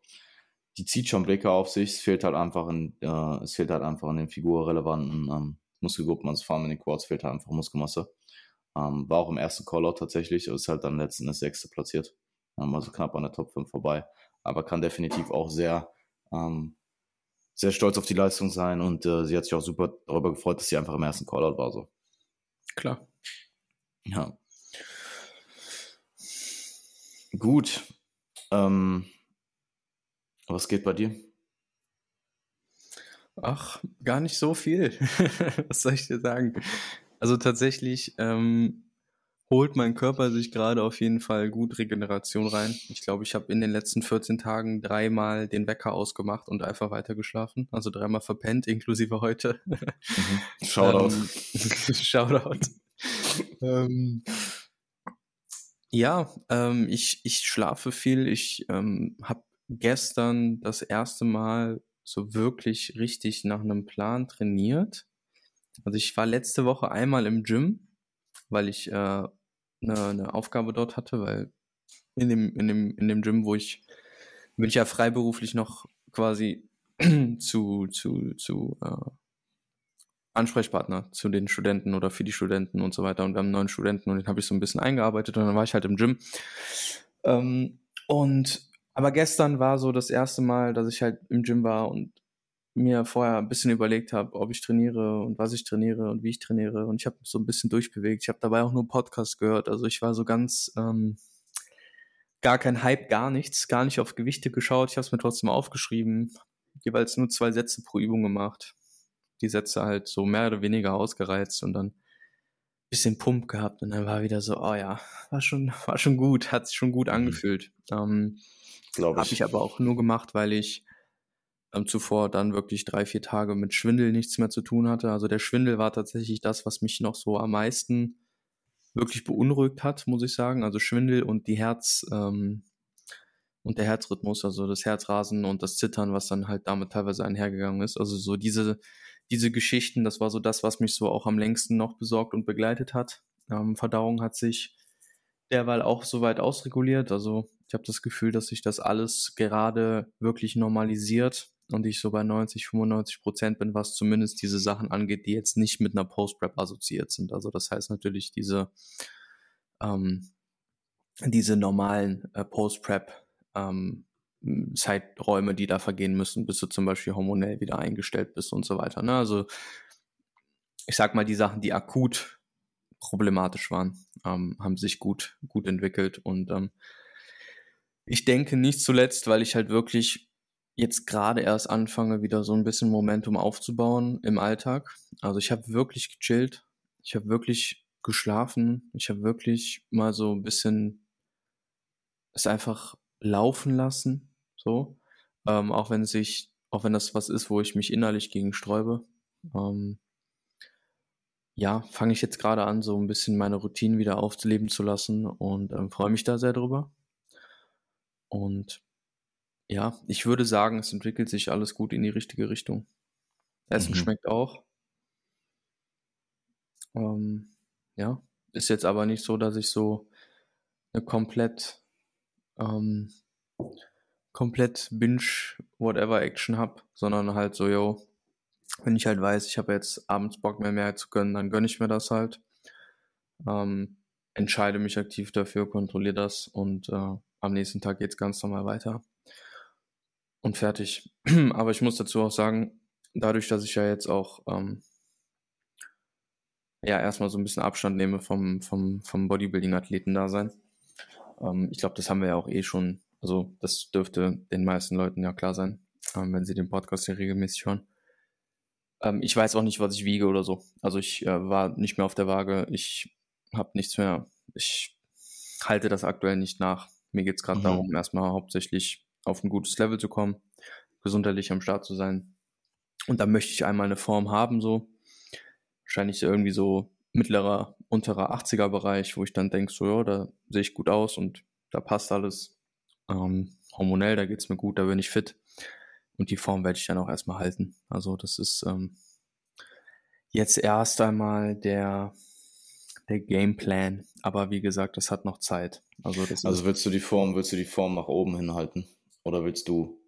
die 0.78 0.84
zieht 0.84 1.08
schon 1.08 1.22
Blicke 1.24 1.50
auf 1.50 1.68
sich. 1.68 1.90
Es 1.94 2.00
fehlt 2.00 2.24
halt 2.24 2.34
einfach 2.34 2.68
in, 2.68 2.96
äh, 3.00 3.42
es 3.42 3.54
fehlt 3.54 3.70
halt 3.70 3.82
einfach 3.82 4.10
in 4.10 4.16
den 4.18 4.28
figurrelevanten 4.28 5.28
ähm, 5.30 5.58
Muskelgruppen, 5.80 6.28
also 6.28 6.44
vor 6.44 6.56
allem 6.56 6.64
in 6.66 6.70
den 6.70 6.80
Quads 6.80 7.06
fehlt 7.06 7.24
halt 7.24 7.34
einfach 7.34 7.50
Muskelmasse. 7.50 8.10
Ähm, 8.76 9.08
war 9.08 9.18
auch 9.18 9.30
im 9.30 9.38
ersten 9.38 9.64
Callout 9.64 9.94
tatsächlich, 9.94 10.48
ist 10.48 10.68
halt 10.68 10.84
dann 10.84 10.98
letzten 10.98 11.24
Endes 11.24 11.38
sechste 11.40 11.68
platziert. 11.68 12.14
Ähm, 12.58 12.74
also 12.74 12.90
knapp 12.92 13.14
an 13.14 13.22
der 13.22 13.32
Top 13.32 13.50
5 13.52 13.70
vorbei. 13.70 14.04
Aber 14.42 14.64
kann 14.64 14.82
definitiv 14.82 15.30
auch 15.30 15.50
sehr, 15.50 15.90
ähm, 16.32 16.76
sehr 17.54 17.72
stolz 17.72 17.98
auf 17.98 18.06
die 18.06 18.14
Leistung 18.14 18.50
sein 18.50 18.80
und 18.80 19.06
äh, 19.06 19.24
sie 19.24 19.36
hat 19.36 19.44
sich 19.44 19.54
auch 19.54 19.62
super 19.62 19.94
darüber 20.06 20.30
gefreut, 20.30 20.58
dass 20.60 20.68
sie 20.68 20.76
einfach 20.76 20.94
im 20.94 21.02
ersten 21.02 21.26
Callout 21.26 21.56
war. 21.58 21.72
So. 21.72 21.88
Klar. 22.76 23.06
Ja. 24.04 24.36
Gut. 27.38 27.82
Ähm, 28.50 29.06
was 30.48 30.68
geht 30.68 30.84
bei 30.84 30.92
dir? 30.92 31.14
Ach, 33.42 33.82
gar 34.02 34.20
nicht 34.20 34.38
so 34.38 34.54
viel. 34.54 34.92
was 35.68 35.82
soll 35.82 35.94
ich 35.94 36.06
dir 36.06 36.20
sagen? 36.20 36.54
Also 37.20 37.36
tatsächlich 37.36 38.14
ähm, 38.18 38.84
holt 39.50 39.76
mein 39.76 39.94
Körper 39.94 40.30
sich 40.30 40.50
gerade 40.50 40.82
auf 40.82 41.00
jeden 41.00 41.20
Fall 41.20 41.50
gut 41.50 41.78
Regeneration 41.78 42.46
rein. 42.48 42.74
Ich 42.88 43.02
glaube, 43.02 43.24
ich 43.24 43.34
habe 43.34 43.52
in 43.52 43.60
den 43.60 43.70
letzten 43.70 44.02
14 44.02 44.38
Tagen 44.38 44.80
dreimal 44.80 45.48
den 45.48 45.66
Wecker 45.66 45.92
ausgemacht 45.92 46.48
und 46.48 46.62
einfach 46.62 46.90
weitergeschlafen. 46.90 47.68
Also 47.70 47.90
dreimal 47.90 48.20
verpennt, 48.20 48.66
inklusive 48.66 49.20
heute. 49.20 49.60
Mhm. 49.66 49.76
Shoutout. 50.66 51.14
ähm, 51.14 51.94
Shoutout. 51.94 52.60
ähm, 53.60 54.24
ja, 55.96 56.30
ähm, 56.50 56.88
ich, 56.90 57.20
ich 57.24 57.38
schlafe 57.38 57.90
viel. 57.90 58.28
Ich 58.28 58.66
ähm, 58.68 59.16
habe 59.22 59.42
gestern 59.68 60.60
das 60.60 60.82
erste 60.82 61.24
Mal 61.24 61.82
so 62.04 62.34
wirklich 62.34 62.94
richtig 62.98 63.44
nach 63.44 63.60
einem 63.60 63.86
Plan 63.86 64.28
trainiert. 64.28 65.06
Also 65.84 65.96
ich 65.96 66.14
war 66.16 66.26
letzte 66.26 66.66
Woche 66.66 66.90
einmal 66.90 67.26
im 67.26 67.42
Gym, 67.44 67.88
weil 68.50 68.68
ich 68.68 68.88
äh, 68.88 68.94
eine, 68.94 69.30
eine 69.80 70.34
Aufgabe 70.34 70.74
dort 70.74 70.96
hatte, 70.98 71.20
weil 71.20 71.52
in 72.14 72.28
dem, 72.28 72.54
in 72.54 72.68
dem, 72.68 72.90
in 72.98 73.08
dem 73.08 73.22
Gym, 73.22 73.46
wo 73.46 73.54
ich, 73.54 73.82
bin 74.56 74.68
ich 74.68 74.74
ja 74.74 74.84
freiberuflich 74.84 75.54
noch 75.54 75.86
quasi 76.12 76.68
zu, 77.38 77.86
zu, 77.88 78.34
zu 78.34 78.76
äh, 78.82 79.10
Ansprechpartner 80.36 81.08
zu 81.12 81.28
den 81.28 81.48
Studenten 81.48 81.94
oder 81.94 82.10
für 82.10 82.24
die 82.24 82.32
Studenten 82.32 82.80
und 82.80 82.94
so 82.94 83.02
weiter. 83.02 83.24
Und 83.24 83.34
wir 83.34 83.38
haben 83.38 83.46
einen 83.46 83.52
neuen 83.52 83.68
Studenten 83.68 84.10
und 84.10 84.18
den 84.18 84.26
habe 84.26 84.40
ich 84.40 84.46
so 84.46 84.54
ein 84.54 84.60
bisschen 84.60 84.80
eingearbeitet 84.80 85.36
und 85.36 85.46
dann 85.46 85.56
war 85.56 85.64
ich 85.64 85.74
halt 85.74 85.84
im 85.84 85.96
Gym. 85.96 86.18
Ähm, 87.24 87.78
und 88.06 88.62
aber 88.94 89.10
gestern 89.10 89.58
war 89.58 89.78
so 89.78 89.92
das 89.92 90.10
erste 90.10 90.42
Mal, 90.42 90.72
dass 90.72 90.88
ich 90.88 91.02
halt 91.02 91.18
im 91.28 91.42
Gym 91.42 91.62
war 91.62 91.90
und 91.90 92.12
mir 92.76 93.04
vorher 93.04 93.38
ein 93.38 93.48
bisschen 93.48 93.70
überlegt 93.70 94.12
habe, 94.12 94.34
ob 94.34 94.50
ich 94.50 94.60
trainiere 94.60 95.20
und 95.20 95.38
was 95.38 95.52
ich 95.52 95.64
trainiere 95.64 96.10
und 96.10 96.22
wie 96.22 96.30
ich 96.30 96.38
trainiere. 96.38 96.86
Und 96.86 97.00
ich 97.00 97.06
habe 97.06 97.16
so 97.22 97.38
ein 97.38 97.46
bisschen 97.46 97.70
durchbewegt. 97.70 98.22
Ich 98.22 98.28
habe 98.28 98.38
dabei 98.40 98.62
auch 98.62 98.72
nur 98.72 98.86
Podcast 98.86 99.38
gehört. 99.38 99.68
Also 99.68 99.86
ich 99.86 100.02
war 100.02 100.14
so 100.14 100.24
ganz 100.24 100.72
ähm, 100.76 101.16
gar 102.42 102.58
kein 102.58 102.82
Hype, 102.82 103.08
gar 103.08 103.30
nichts, 103.30 103.66
gar 103.66 103.84
nicht 103.84 103.98
auf 103.98 104.14
Gewichte 104.14 104.50
geschaut. 104.50 104.90
Ich 104.90 104.96
habe 104.96 105.06
es 105.06 105.12
mir 105.12 105.18
trotzdem 105.18 105.50
aufgeschrieben, 105.50 106.32
jeweils 106.84 107.16
nur 107.16 107.28
zwei 107.28 107.50
Sätze 107.50 107.82
pro 107.82 107.98
Übung 107.98 108.22
gemacht. 108.22 108.74
Die 109.40 109.48
Sätze 109.48 109.82
halt 109.82 110.08
so 110.08 110.24
mehr 110.24 110.46
oder 110.48 110.62
weniger 110.62 110.94
ausgereizt 110.94 111.62
und 111.62 111.72
dann 111.72 111.86
ein 111.86 112.90
bisschen 112.90 113.18
Pump 113.18 113.48
gehabt 113.48 113.82
und 113.82 113.90
dann 113.90 114.06
war 114.06 114.22
wieder 114.22 114.40
so, 114.40 114.56
oh 114.60 114.74
ja, 114.74 115.00
war 115.30 115.40
schon, 115.40 115.68
war 115.86 115.98
schon 115.98 116.16
gut, 116.16 116.52
hat 116.52 116.68
sich 116.68 116.76
schon 116.76 116.92
gut 116.92 117.08
mhm. 117.08 117.14
angefühlt. 117.14 117.72
Ähm, 117.90 118.38
Glaube 118.94 119.20
ich. 119.20 119.26
Habe 119.26 119.34
ich 119.34 119.44
aber 119.44 119.60
auch 119.60 119.78
nur 119.78 119.96
gemacht, 119.96 120.34
weil 120.34 120.52
ich 120.52 120.84
ähm, 121.74 121.86
zuvor 121.86 122.30
dann 122.30 122.54
wirklich 122.54 122.84
drei, 122.84 123.04
vier 123.04 123.22
Tage 123.22 123.54
mit 123.54 123.74
Schwindel 123.74 124.12
nichts 124.12 124.38
mehr 124.38 124.50
zu 124.50 124.62
tun 124.62 124.88
hatte. 124.88 125.10
Also 125.10 125.28
der 125.28 125.38
Schwindel 125.38 125.78
war 125.78 125.92
tatsächlich 125.92 126.40
das, 126.40 126.64
was 126.64 126.80
mich 126.80 127.00
noch 127.00 127.14
so 127.14 127.38
am 127.38 127.50
meisten 127.50 128.18
wirklich 128.94 129.24
beunruhigt 129.24 129.82
hat, 129.82 130.06
muss 130.06 130.22
ich 130.22 130.34
sagen. 130.34 130.64
Also 130.64 130.78
Schwindel 130.78 131.22
und 131.22 131.46
die 131.46 131.58
Herz 131.58 132.06
ähm, 132.10 132.64
und 133.62 133.78
der 133.78 133.84
Herzrhythmus, 133.84 134.44
also 134.44 134.66
das 134.66 134.84
Herzrasen 134.84 135.44
und 135.44 135.62
das 135.62 135.76
Zittern, 135.76 136.12
was 136.12 136.28
dann 136.28 136.48
halt 136.48 136.66
damit 136.66 136.92
teilweise 136.92 137.24
einhergegangen 137.24 137.82
ist. 137.82 137.98
Also 137.98 138.16
so 138.16 138.36
diese, 138.36 138.78
diese 139.30 139.50
Geschichten, 139.50 140.04
das 140.04 140.20
war 140.20 140.30
so 140.30 140.38
das, 140.38 140.62
was 140.62 140.80
mich 140.80 140.94
so 140.94 141.08
auch 141.08 141.26
am 141.26 141.38
längsten 141.38 141.76
noch 141.76 141.98
besorgt 141.98 142.34
und 142.34 142.46
begleitet 142.46 142.94
hat. 142.94 143.22
Ähm, 143.50 143.76
Verdauung 143.76 144.22
hat 144.22 144.36
sich 144.36 144.76
derweil 145.50 145.82
auch 145.82 146.04
soweit 146.04 146.40
ausreguliert. 146.40 147.12
Also 147.12 147.48
ich 147.68 147.74
habe 147.74 147.84
das 147.84 148.02
Gefühl, 148.02 148.32
dass 148.32 148.46
sich 148.46 148.62
das 148.62 148.80
alles 148.80 149.34
gerade 149.36 150.12
wirklich 150.20 150.56
normalisiert 150.56 151.50
und 151.72 151.84
ich 151.86 152.00
so 152.00 152.10
bei 152.10 152.22
90, 152.22 152.68
95 152.68 153.22
Prozent 153.22 153.58
bin, 153.58 153.74
was 153.74 153.94
zumindest 153.94 154.40
diese 154.42 154.58
Sachen 154.58 154.90
angeht, 154.90 155.26
die 155.26 155.32
jetzt 155.32 155.56
nicht 155.56 155.80
mit 155.80 155.92
einer 155.92 156.04
Post-Prep 156.04 156.58
assoziiert 156.58 157.10
sind. 157.10 157.32
Also 157.32 157.50
das 157.50 157.70
heißt 157.70 157.90
natürlich 157.90 158.30
diese, 158.30 158.70
ähm, 159.80 160.30
diese 161.20 161.56
normalen 161.56 162.28
äh, 162.34 162.44
Post-Prep 162.44 163.10
ähm, 163.54 164.05
Zeiträume, 164.74 165.54
die 165.54 165.66
da 165.66 165.78
vergehen 165.78 166.14
müssen, 166.14 166.46
bis 166.46 166.58
du 166.58 166.66
zum 166.66 166.86
Beispiel 166.86 167.14
hormonell 167.14 167.60
wieder 167.60 167.78
eingestellt 167.78 168.34
bist 168.34 168.52
und 168.52 168.64
so 168.64 168.78
weiter. 168.78 169.02
Ne? 169.02 169.16
Also 169.16 169.46
ich 170.86 170.96
sag 170.96 171.14
mal, 171.14 171.24
die 171.24 171.34
Sachen, 171.34 171.60
die 171.60 171.72
akut 171.72 172.38
problematisch 173.00 173.70
waren, 173.70 174.06
ähm, 174.24 174.56
haben 174.60 174.76
sich 174.76 174.98
gut, 174.98 175.38
gut 175.48 175.66
entwickelt 175.66 176.18
und 176.18 176.50
ähm, 176.50 176.70
ich 178.06 178.24
denke 178.24 178.56
nicht 178.56 178.80
zuletzt, 178.80 179.26
weil 179.26 179.42
ich 179.42 179.54
halt 179.54 179.68
wirklich 179.68 180.30
jetzt 180.76 181.06
gerade 181.06 181.40
erst 181.40 181.68
anfange, 181.68 182.22
wieder 182.22 182.44
so 182.44 182.54
ein 182.54 182.64
bisschen 182.64 182.90
Momentum 182.90 183.36
aufzubauen 183.36 184.20
im 184.22 184.38
Alltag. 184.38 184.94
Also 185.20 185.38
ich 185.38 185.50
habe 185.50 185.68
wirklich 185.68 186.18
gechillt, 186.18 186.64
ich 187.02 187.16
habe 187.16 187.28
wirklich 187.28 187.84
geschlafen, 188.02 188.90
ich 188.94 189.08
habe 189.08 189.22
wirklich 189.22 189.84
mal 189.90 190.12
so 190.12 190.32
ein 190.34 190.42
bisschen 190.42 191.06
es 192.32 192.46
einfach 192.46 192.94
laufen 193.20 193.74
lassen, 193.74 194.35
so, 194.66 194.98
ähm, 195.46 195.70
auch 195.72 195.90
wenn 195.90 196.04
sich, 196.04 196.50
auch 196.70 196.82
wenn 196.84 196.92
das 196.92 197.14
was 197.14 197.28
ist, 197.28 197.50
wo 197.50 197.60
ich 197.60 197.76
mich 197.76 197.92
innerlich 197.92 198.30
gegen 198.30 198.52
sträube. 198.52 199.04
Ähm, 199.54 199.98
ja, 201.54 201.82
fange 201.92 202.12
ich 202.12 202.20
jetzt 202.20 202.38
gerade 202.38 202.64
an, 202.64 202.82
so 202.82 203.00
ein 203.00 203.06
bisschen 203.06 203.38
meine 203.38 203.56
Routine 203.56 203.98
wieder 203.98 204.18
aufzuleben 204.18 204.68
zu 204.68 204.82
lassen 204.82 205.24
und 205.26 205.72
ähm, 205.72 205.90
freue 205.90 206.10
mich 206.10 206.24
da 206.24 206.36
sehr 206.36 206.52
drüber. 206.52 206.90
Und 208.28 208.82
ja, 209.68 209.98
ich 210.08 210.26
würde 210.26 210.44
sagen, 210.44 210.80
es 210.80 210.92
entwickelt 210.92 211.28
sich 211.28 211.50
alles 211.50 211.74
gut 211.74 211.92
in 211.92 212.02
die 212.02 212.08
richtige 212.10 212.50
Richtung. 212.50 212.86
Essen 213.68 213.92
mhm. 213.92 213.96
schmeckt 213.96 214.26
auch. 214.26 214.64
Ähm, 216.94 217.50
ja, 217.94 218.20
ist 218.52 218.68
jetzt 218.68 218.84
aber 218.84 219.06
nicht 219.06 219.24
so, 219.24 219.36
dass 219.36 219.56
ich 219.56 219.70
so 219.70 220.08
eine 220.92 221.04
komplett, 221.04 221.82
ähm, 222.58 223.12
komplett 224.36 224.88
Binge 224.90 225.22
Whatever 225.78 226.20
Action 226.20 226.58
habe, 226.58 226.82
sondern 226.92 227.34
halt 227.34 227.54
so, 227.54 227.68
yo, 227.68 228.06
wenn 228.84 228.94
ich 228.94 229.06
halt 229.06 229.18
weiß, 229.18 229.46
ich 229.46 229.56
habe 229.56 229.72
jetzt 229.72 230.10
abends 230.10 230.38
Bock 230.38 230.60
mehr 230.60 230.72
mehr 230.72 230.94
zu 230.94 231.08
gönnen, 231.08 231.32
dann 231.32 231.48
gönne 231.48 231.64
ich 231.64 231.80
mir 231.80 231.88
das 231.88 232.10
halt. 232.10 232.38
Ähm, 233.48 233.96
entscheide 234.34 234.78
mich 234.78 234.98
aktiv 234.98 235.32
dafür, 235.32 235.70
kontrolliere 235.70 236.14
das 236.14 236.48
und 236.48 236.90
äh, 236.90 237.16
am 237.40 237.52
nächsten 237.54 237.80
Tag 237.80 237.98
geht 237.98 238.10
es 238.10 238.18
ganz 238.18 238.42
normal 238.42 238.66
weiter. 238.66 239.02
Und 240.42 240.58
fertig. 240.58 241.10
Aber 241.54 241.70
ich 241.70 241.80
muss 241.80 241.96
dazu 241.96 242.20
auch 242.20 242.30
sagen, 242.30 242.78
dadurch, 243.14 243.48
dass 243.48 243.64
ich 243.64 243.74
ja 243.74 243.88
jetzt 243.88 244.06
auch 244.06 244.40
ähm, 244.46 244.82
ja 246.84 247.00
erstmal 247.00 247.30
so 247.30 247.38
ein 247.38 247.42
bisschen 247.42 247.62
Abstand 247.62 247.96
nehme 247.96 248.20
vom, 248.20 248.60
vom, 248.60 249.00
vom 249.00 249.28
Bodybuilding-Athleten-Dasein. 249.28 250.52
Ähm, 251.40 251.68
ich 251.72 251.78
glaube, 251.78 251.94
das 251.94 252.10
haben 252.10 252.20
wir 252.20 252.28
ja 252.28 252.36
auch 252.36 252.48
eh 252.48 252.62
schon, 252.62 253.00
also 253.20 253.56
das 253.60 253.90
dürfte 253.90 254.38
den 254.52 254.64
meisten 254.64 254.96
Leuten 254.96 255.22
ja 255.22 255.32
klar 255.32 255.54
sein, 255.54 255.86
ähm, 256.14 256.32
wenn 256.32 256.44
sie 256.44 256.54
den 256.54 256.68
Podcast 256.68 257.06
hier 257.06 257.18
regelmäßig 257.18 257.66
hören. 257.66 257.86
Ähm, 259.02 259.20
ich 259.22 259.36
weiß 259.36 259.56
auch 259.56 259.62
nicht, 259.62 259.80
was 259.80 259.94
ich 259.94 260.04
wiege 260.04 260.26
oder 260.26 260.44
so. 260.44 260.62
Also 260.82 260.98
ich 260.98 261.26
äh, 261.26 261.48
war 261.48 261.76
nicht 261.78 261.98
mehr 261.98 262.06
auf 262.06 262.14
der 262.14 262.26
Waage, 262.26 262.66
ich 262.70 263.16
habe 263.54 263.70
nichts 263.74 263.98
mehr, 263.98 264.30
ich 264.54 264.96
halte 265.62 265.88
das 265.88 266.04
aktuell 266.04 266.36
nicht 266.36 266.60
nach. 266.60 266.88
Mir 267.12 267.24
geht 267.24 267.36
es 267.36 267.42
gerade 267.42 267.60
mhm. 267.60 267.64
darum, 267.64 267.94
erstmal 267.94 268.30
hauptsächlich 268.30 269.06
auf 269.24 269.42
ein 269.42 269.48
gutes 269.48 269.76
Level 269.78 269.98
zu 269.98 270.08
kommen, 270.08 270.36
gesundheitlich 271.02 271.52
am 271.52 271.60
Start 271.60 271.84
zu 271.84 271.94
sein. 271.94 272.36
Und 273.06 273.20
da 273.20 273.26
möchte 273.26 273.52
ich 273.52 273.64
einmal 273.64 273.86
eine 273.86 273.96
Form 273.96 274.30
haben, 274.30 274.60
so. 274.60 274.88
Wahrscheinlich 275.84 276.22
irgendwie 276.22 276.50
so 276.50 276.92
mittlerer, 277.12 277.76
unterer 277.88 278.34
80er 278.34 278.68
Bereich, 278.68 279.16
wo 279.16 279.24
ich 279.24 279.32
dann 279.32 279.50
denke, 279.50 279.72
so, 279.72 279.86
ja, 279.86 280.04
da 280.04 280.28
sehe 280.48 280.62
ich 280.62 280.74
gut 280.74 280.88
aus 280.88 281.16
und 281.16 281.44
da 281.70 281.80
passt 281.80 282.12
alles. 282.12 282.55
Ähm, 283.08 283.56
hormonell, 283.76 284.16
da 284.16 284.26
geht 284.26 284.38
es 284.38 284.48
mir 284.48 284.56
gut, 284.56 284.78
da 284.78 284.84
bin 284.84 284.98
ich 284.98 285.10
fit. 285.10 285.36
Und 286.18 286.30
die 286.30 286.36
Form 286.36 286.64
werde 286.64 286.78
ich 286.78 286.86
dann 286.86 286.98
auch 286.98 287.08
erstmal 287.08 287.38
halten. 287.38 287.76
Also 287.88 288.16
das 288.16 288.38
ist 288.38 288.64
ähm, 288.66 288.96
jetzt 290.30 290.58
erst 290.58 291.00
einmal 291.00 291.54
der 291.54 292.14
der 293.08 293.20
Gameplan. 293.20 294.06
Aber 294.22 294.50
wie 294.50 294.60
gesagt, 294.60 294.96
das 294.96 295.10
hat 295.10 295.24
noch 295.24 295.38
Zeit. 295.38 295.82
Also, 296.02 296.22
also 296.22 296.64
willst 296.64 296.84
du 296.84 296.90
die 296.90 297.00
Form, 297.00 297.34
willst 297.34 297.52
du 297.52 297.56
die 297.56 297.64
Form 297.64 297.94
nach 297.94 298.08
oben 298.08 298.36
hinhalten? 298.36 298.86
Oder 299.22 299.44
willst 299.44 299.68
du 299.68 300.00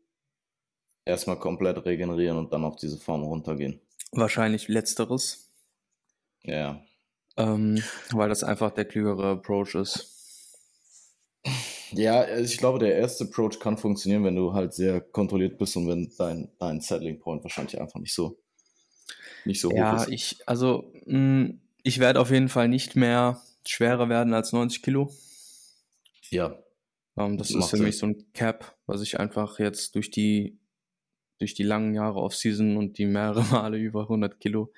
erstmal 1.04 1.38
komplett 1.38 1.84
regenerieren 1.84 2.38
und 2.38 2.52
dann 2.52 2.64
auf 2.64 2.76
diese 2.76 2.98
Form 2.98 3.22
runtergehen? 3.22 3.80
Wahrscheinlich 4.12 4.68
letzteres. 4.68 5.50
Ja. 6.42 6.82
Ähm, 7.37 7.82
weil 8.11 8.28
das 8.28 8.42
einfach 8.42 8.72
der 8.72 8.84
klügere 8.84 9.32
Approach 9.32 9.74
ist. 9.74 10.17
Ja, 11.92 12.20
also 12.20 12.44
ich 12.44 12.59
glaube, 12.59 12.79
der 12.79 12.96
erste 12.96 13.24
Approach 13.24 13.59
kann 13.61 13.79
funktionieren, 13.79 14.24
wenn 14.24 14.37
du 14.37 14.53
halt 14.53 14.74
sehr 14.74 15.01
kontrolliert 15.01 15.59
bist 15.59 15.77
und 15.77 15.88
wenn 15.88 16.12
dein, 16.18 16.51
dein 16.59 16.81
Settling 16.81 17.18
Point 17.18 17.42
wahrscheinlich 17.44 17.81
einfach 17.81 18.01
nicht 18.01 18.14
so, 18.14 18.38
nicht 19.44 19.61
so 19.61 19.74
ja, 19.74 19.92
hoch 19.92 20.07
ist. 20.09 20.09
ich, 20.09 20.42
also, 20.46 20.92
mh, 21.07 21.55
ich 21.83 21.98
werde 22.01 22.20
auf 22.20 22.31
jeden 22.31 22.48
Fall 22.48 22.68
nicht 22.68 22.96
mehr 22.96 23.40
schwerer 23.66 24.09
werden 24.09 24.35
als 24.35 24.53
90 24.53 24.83
Kilo. 24.83 25.11
Ja. 26.31 26.59
Ähm, 27.16 27.38
das, 27.38 27.53
Das 27.53 27.55
ist 27.55 27.70
für 27.70 27.77
Sinn. 27.77 27.87
mich 27.87 27.98
so 27.98 28.07
ein 28.07 28.33
Cap, 28.33 28.77
was 28.87 29.03
ich 29.03 29.18
einfach 29.20 29.59
jetzt 29.59 29.94
durch 29.94 30.11
die, 30.11 30.59
durch 31.38 31.55
die 31.55 31.62
langen 31.62 31.94
Jahre 31.94 32.20
Off-Season 32.20 32.77
und 32.77 32.98
die 32.98 33.07
mehrere 33.07 33.42
Male 33.53 33.79
über 33.79 34.03
100 34.03 34.40
Kilo 34.40 34.72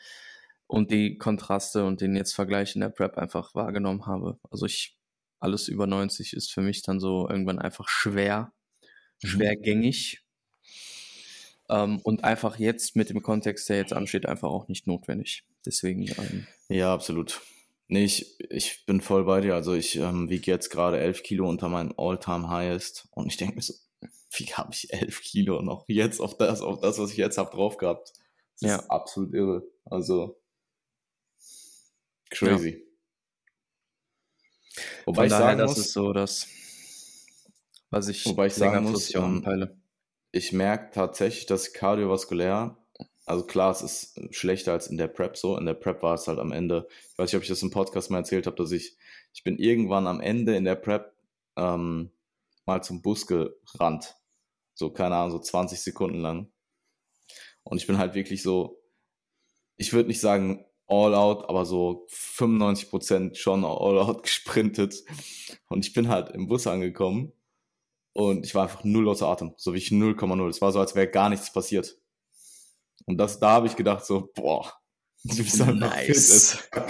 und 0.67 0.91
die 0.91 1.19
Kontraste 1.19 1.85
und 1.85 2.01
den 2.01 2.15
jetzt 2.17 2.35
Vergleich 2.35 2.75
in 2.77 2.81
der 2.83 2.91
Prep 2.91 3.19
einfach 3.19 3.55
wahrgenommen 3.55 4.07
habe. 4.07 4.39
Also 4.51 4.67
ich, 4.67 4.97
alles 5.41 5.69
über 5.69 5.87
90 5.87 6.33
ist 6.35 6.53
für 6.53 6.61
mich 6.63 6.83
dann 6.83 7.01
so 7.01 7.29
irgendwann 7.29 7.59
einfach 7.59 7.89
schwer, 7.89 8.53
Mhm. 9.23 9.29
schwergängig. 9.29 10.23
Ähm, 11.69 12.01
und 12.03 12.25
einfach 12.25 12.59
jetzt 12.59 12.97
mit 12.97 13.11
dem 13.11 13.23
Kontext, 13.23 13.69
der 13.69 13.77
jetzt 13.77 13.93
ansteht, 13.93 14.27
einfach 14.27 14.49
auch 14.49 14.69
nicht 14.69 14.87
notwendig. 14.87 15.45
Deswegen, 15.65 16.03
ähm, 16.09 16.47
Ja, 16.69 16.93
absolut. 16.93 17.41
Nee, 17.89 18.05
ich, 18.05 18.39
ich 18.51 18.85
bin 18.87 19.01
voll 19.01 19.25
bei 19.25 19.41
dir. 19.41 19.55
Also 19.55 19.75
ich 19.75 19.97
ähm, 19.97 20.31
wiege 20.31 20.51
jetzt 20.51 20.71
gerade 20.71 20.99
11 20.99 21.23
Kilo 21.23 21.49
unter 21.49 21.69
meinem 21.69 21.93
All-Time-Highest 21.97 23.09
und 23.13 23.27
ich 23.27 23.37
denke 23.37 23.57
mir 23.57 23.63
so, 23.63 23.75
wie 24.37 24.47
habe 24.55 24.73
ich 24.73 24.93
11 24.93 25.23
Kilo 25.23 25.61
noch 25.63 25.85
jetzt 25.89 26.21
auf 26.21 26.37
das, 26.39 26.61
auf 26.61 26.81
das, 26.81 26.99
was 26.99 27.11
ich 27.13 27.17
jetzt 27.19 27.37
habe, 27.39 27.51
drauf 27.51 27.77
gehabt? 27.79 28.13
Das 28.61 28.71
Ja. 28.71 28.77
ist 28.77 28.91
absolut 28.91 29.35
irre. 29.35 29.63
Also 29.85 30.41
crazy. 32.31 32.85
Wobei 35.05 35.15
von 35.15 35.25
ich 35.25 35.31
daher, 35.31 35.47
sagen 35.47 35.59
das 35.59 35.71
muss, 35.71 35.79
ist 35.79 35.93
so 35.93 36.13
das, 36.13 36.49
was 37.91 38.09
ich 38.09 38.25
Wobei 38.27 38.47
ich 38.47 38.55
sagen 38.55 38.85
muss, 38.85 39.15
ähm, 39.15 39.23
anpeile. 39.23 39.77
ich 40.33 40.53
merke 40.53 40.91
tatsächlich, 40.93 41.47
dass 41.47 41.73
kardiovaskulär, 41.73 42.77
also 43.27 43.45
klar, 43.47 43.71
es 43.73 43.83
ist 43.83 44.35
schlechter 44.35 44.73
als 44.73 44.87
in 44.87 44.97
der 44.97 45.09
Prep 45.09 45.37
so. 45.37 45.57
In 45.57 45.67
der 45.67 45.75
Prep 45.75 46.03
war 46.03 46.15
es 46.15 46.27
halt 46.29 46.39
am 46.39 46.53
Ende, 46.53 46.87
ich 47.13 47.19
weiß 47.19 47.31
nicht, 47.33 47.37
ob 47.37 47.43
ich 47.43 47.49
das 47.49 47.63
im 47.63 47.71
Podcast 47.71 48.11
mal 48.11 48.19
erzählt 48.19 48.47
habe, 48.47 48.57
dass 48.57 48.73
ich, 48.73 48.97
ich 49.33 49.45
bin 49.45 49.57
irgendwann 49.59 50.07
am 50.07 50.21
Ende 50.21 50.57
in 50.57 50.65
der 50.65 50.77
Prep 50.77 51.15
ähm, 51.57 52.11
mal 52.67 52.83
zum 52.83 53.03
Bus 53.03 53.27
gerannt. 53.27 54.17
So, 54.75 54.91
keine 54.91 55.17
Ahnung, 55.17 55.33
so 55.33 55.39
20 55.41 55.81
Sekunden 55.81 56.21
lang. 56.21 56.51
Und 57.63 57.79
ich 57.79 57.87
bin 57.87 57.99
halt 57.99 58.15
wirklich 58.15 58.43
so, 58.43 58.83
ich 59.77 59.93
würde 59.93 60.09
nicht 60.09 60.21
sagen 60.21 60.65
all 60.91 61.15
out, 61.15 61.49
aber 61.49 61.65
so 61.65 62.07
95% 62.11 63.37
schon 63.37 63.65
all 63.65 63.99
out 63.99 64.23
gesprintet. 64.25 65.05
Und 65.69 65.87
ich 65.87 65.95
bin 65.95 66.09
halt 66.09 66.31
im 66.31 66.49
Bus 66.49 66.67
angekommen 66.67 67.33
und 68.13 68.45
ich 68.45 68.55
war 68.55 68.65
einfach 68.65 68.85
null 68.85 69.09
außer 69.09 69.29
Atem, 69.29 69.55
so 69.57 69.73
wie 69.73 69.79
ich 69.79 69.89
0,0. 69.89 70.49
Es 70.49 70.61
war 70.61 70.73
so, 70.73 70.81
als 70.81 70.95
wäre 70.95 71.09
gar 71.09 71.31
nichts 71.31 71.53
passiert. 71.53 71.97
Und 73.07 73.19
das, 73.19 73.39
da 73.39 73.51
habe 73.53 73.69
ich 73.69 73.77
gedacht 73.77 74.05
so, 74.05 74.31
boah, 74.35 74.73
du 75.25 75.37
bist 75.37 75.63
fit 75.63 75.75
Nice. 75.77 76.69
fuck. 76.73 76.89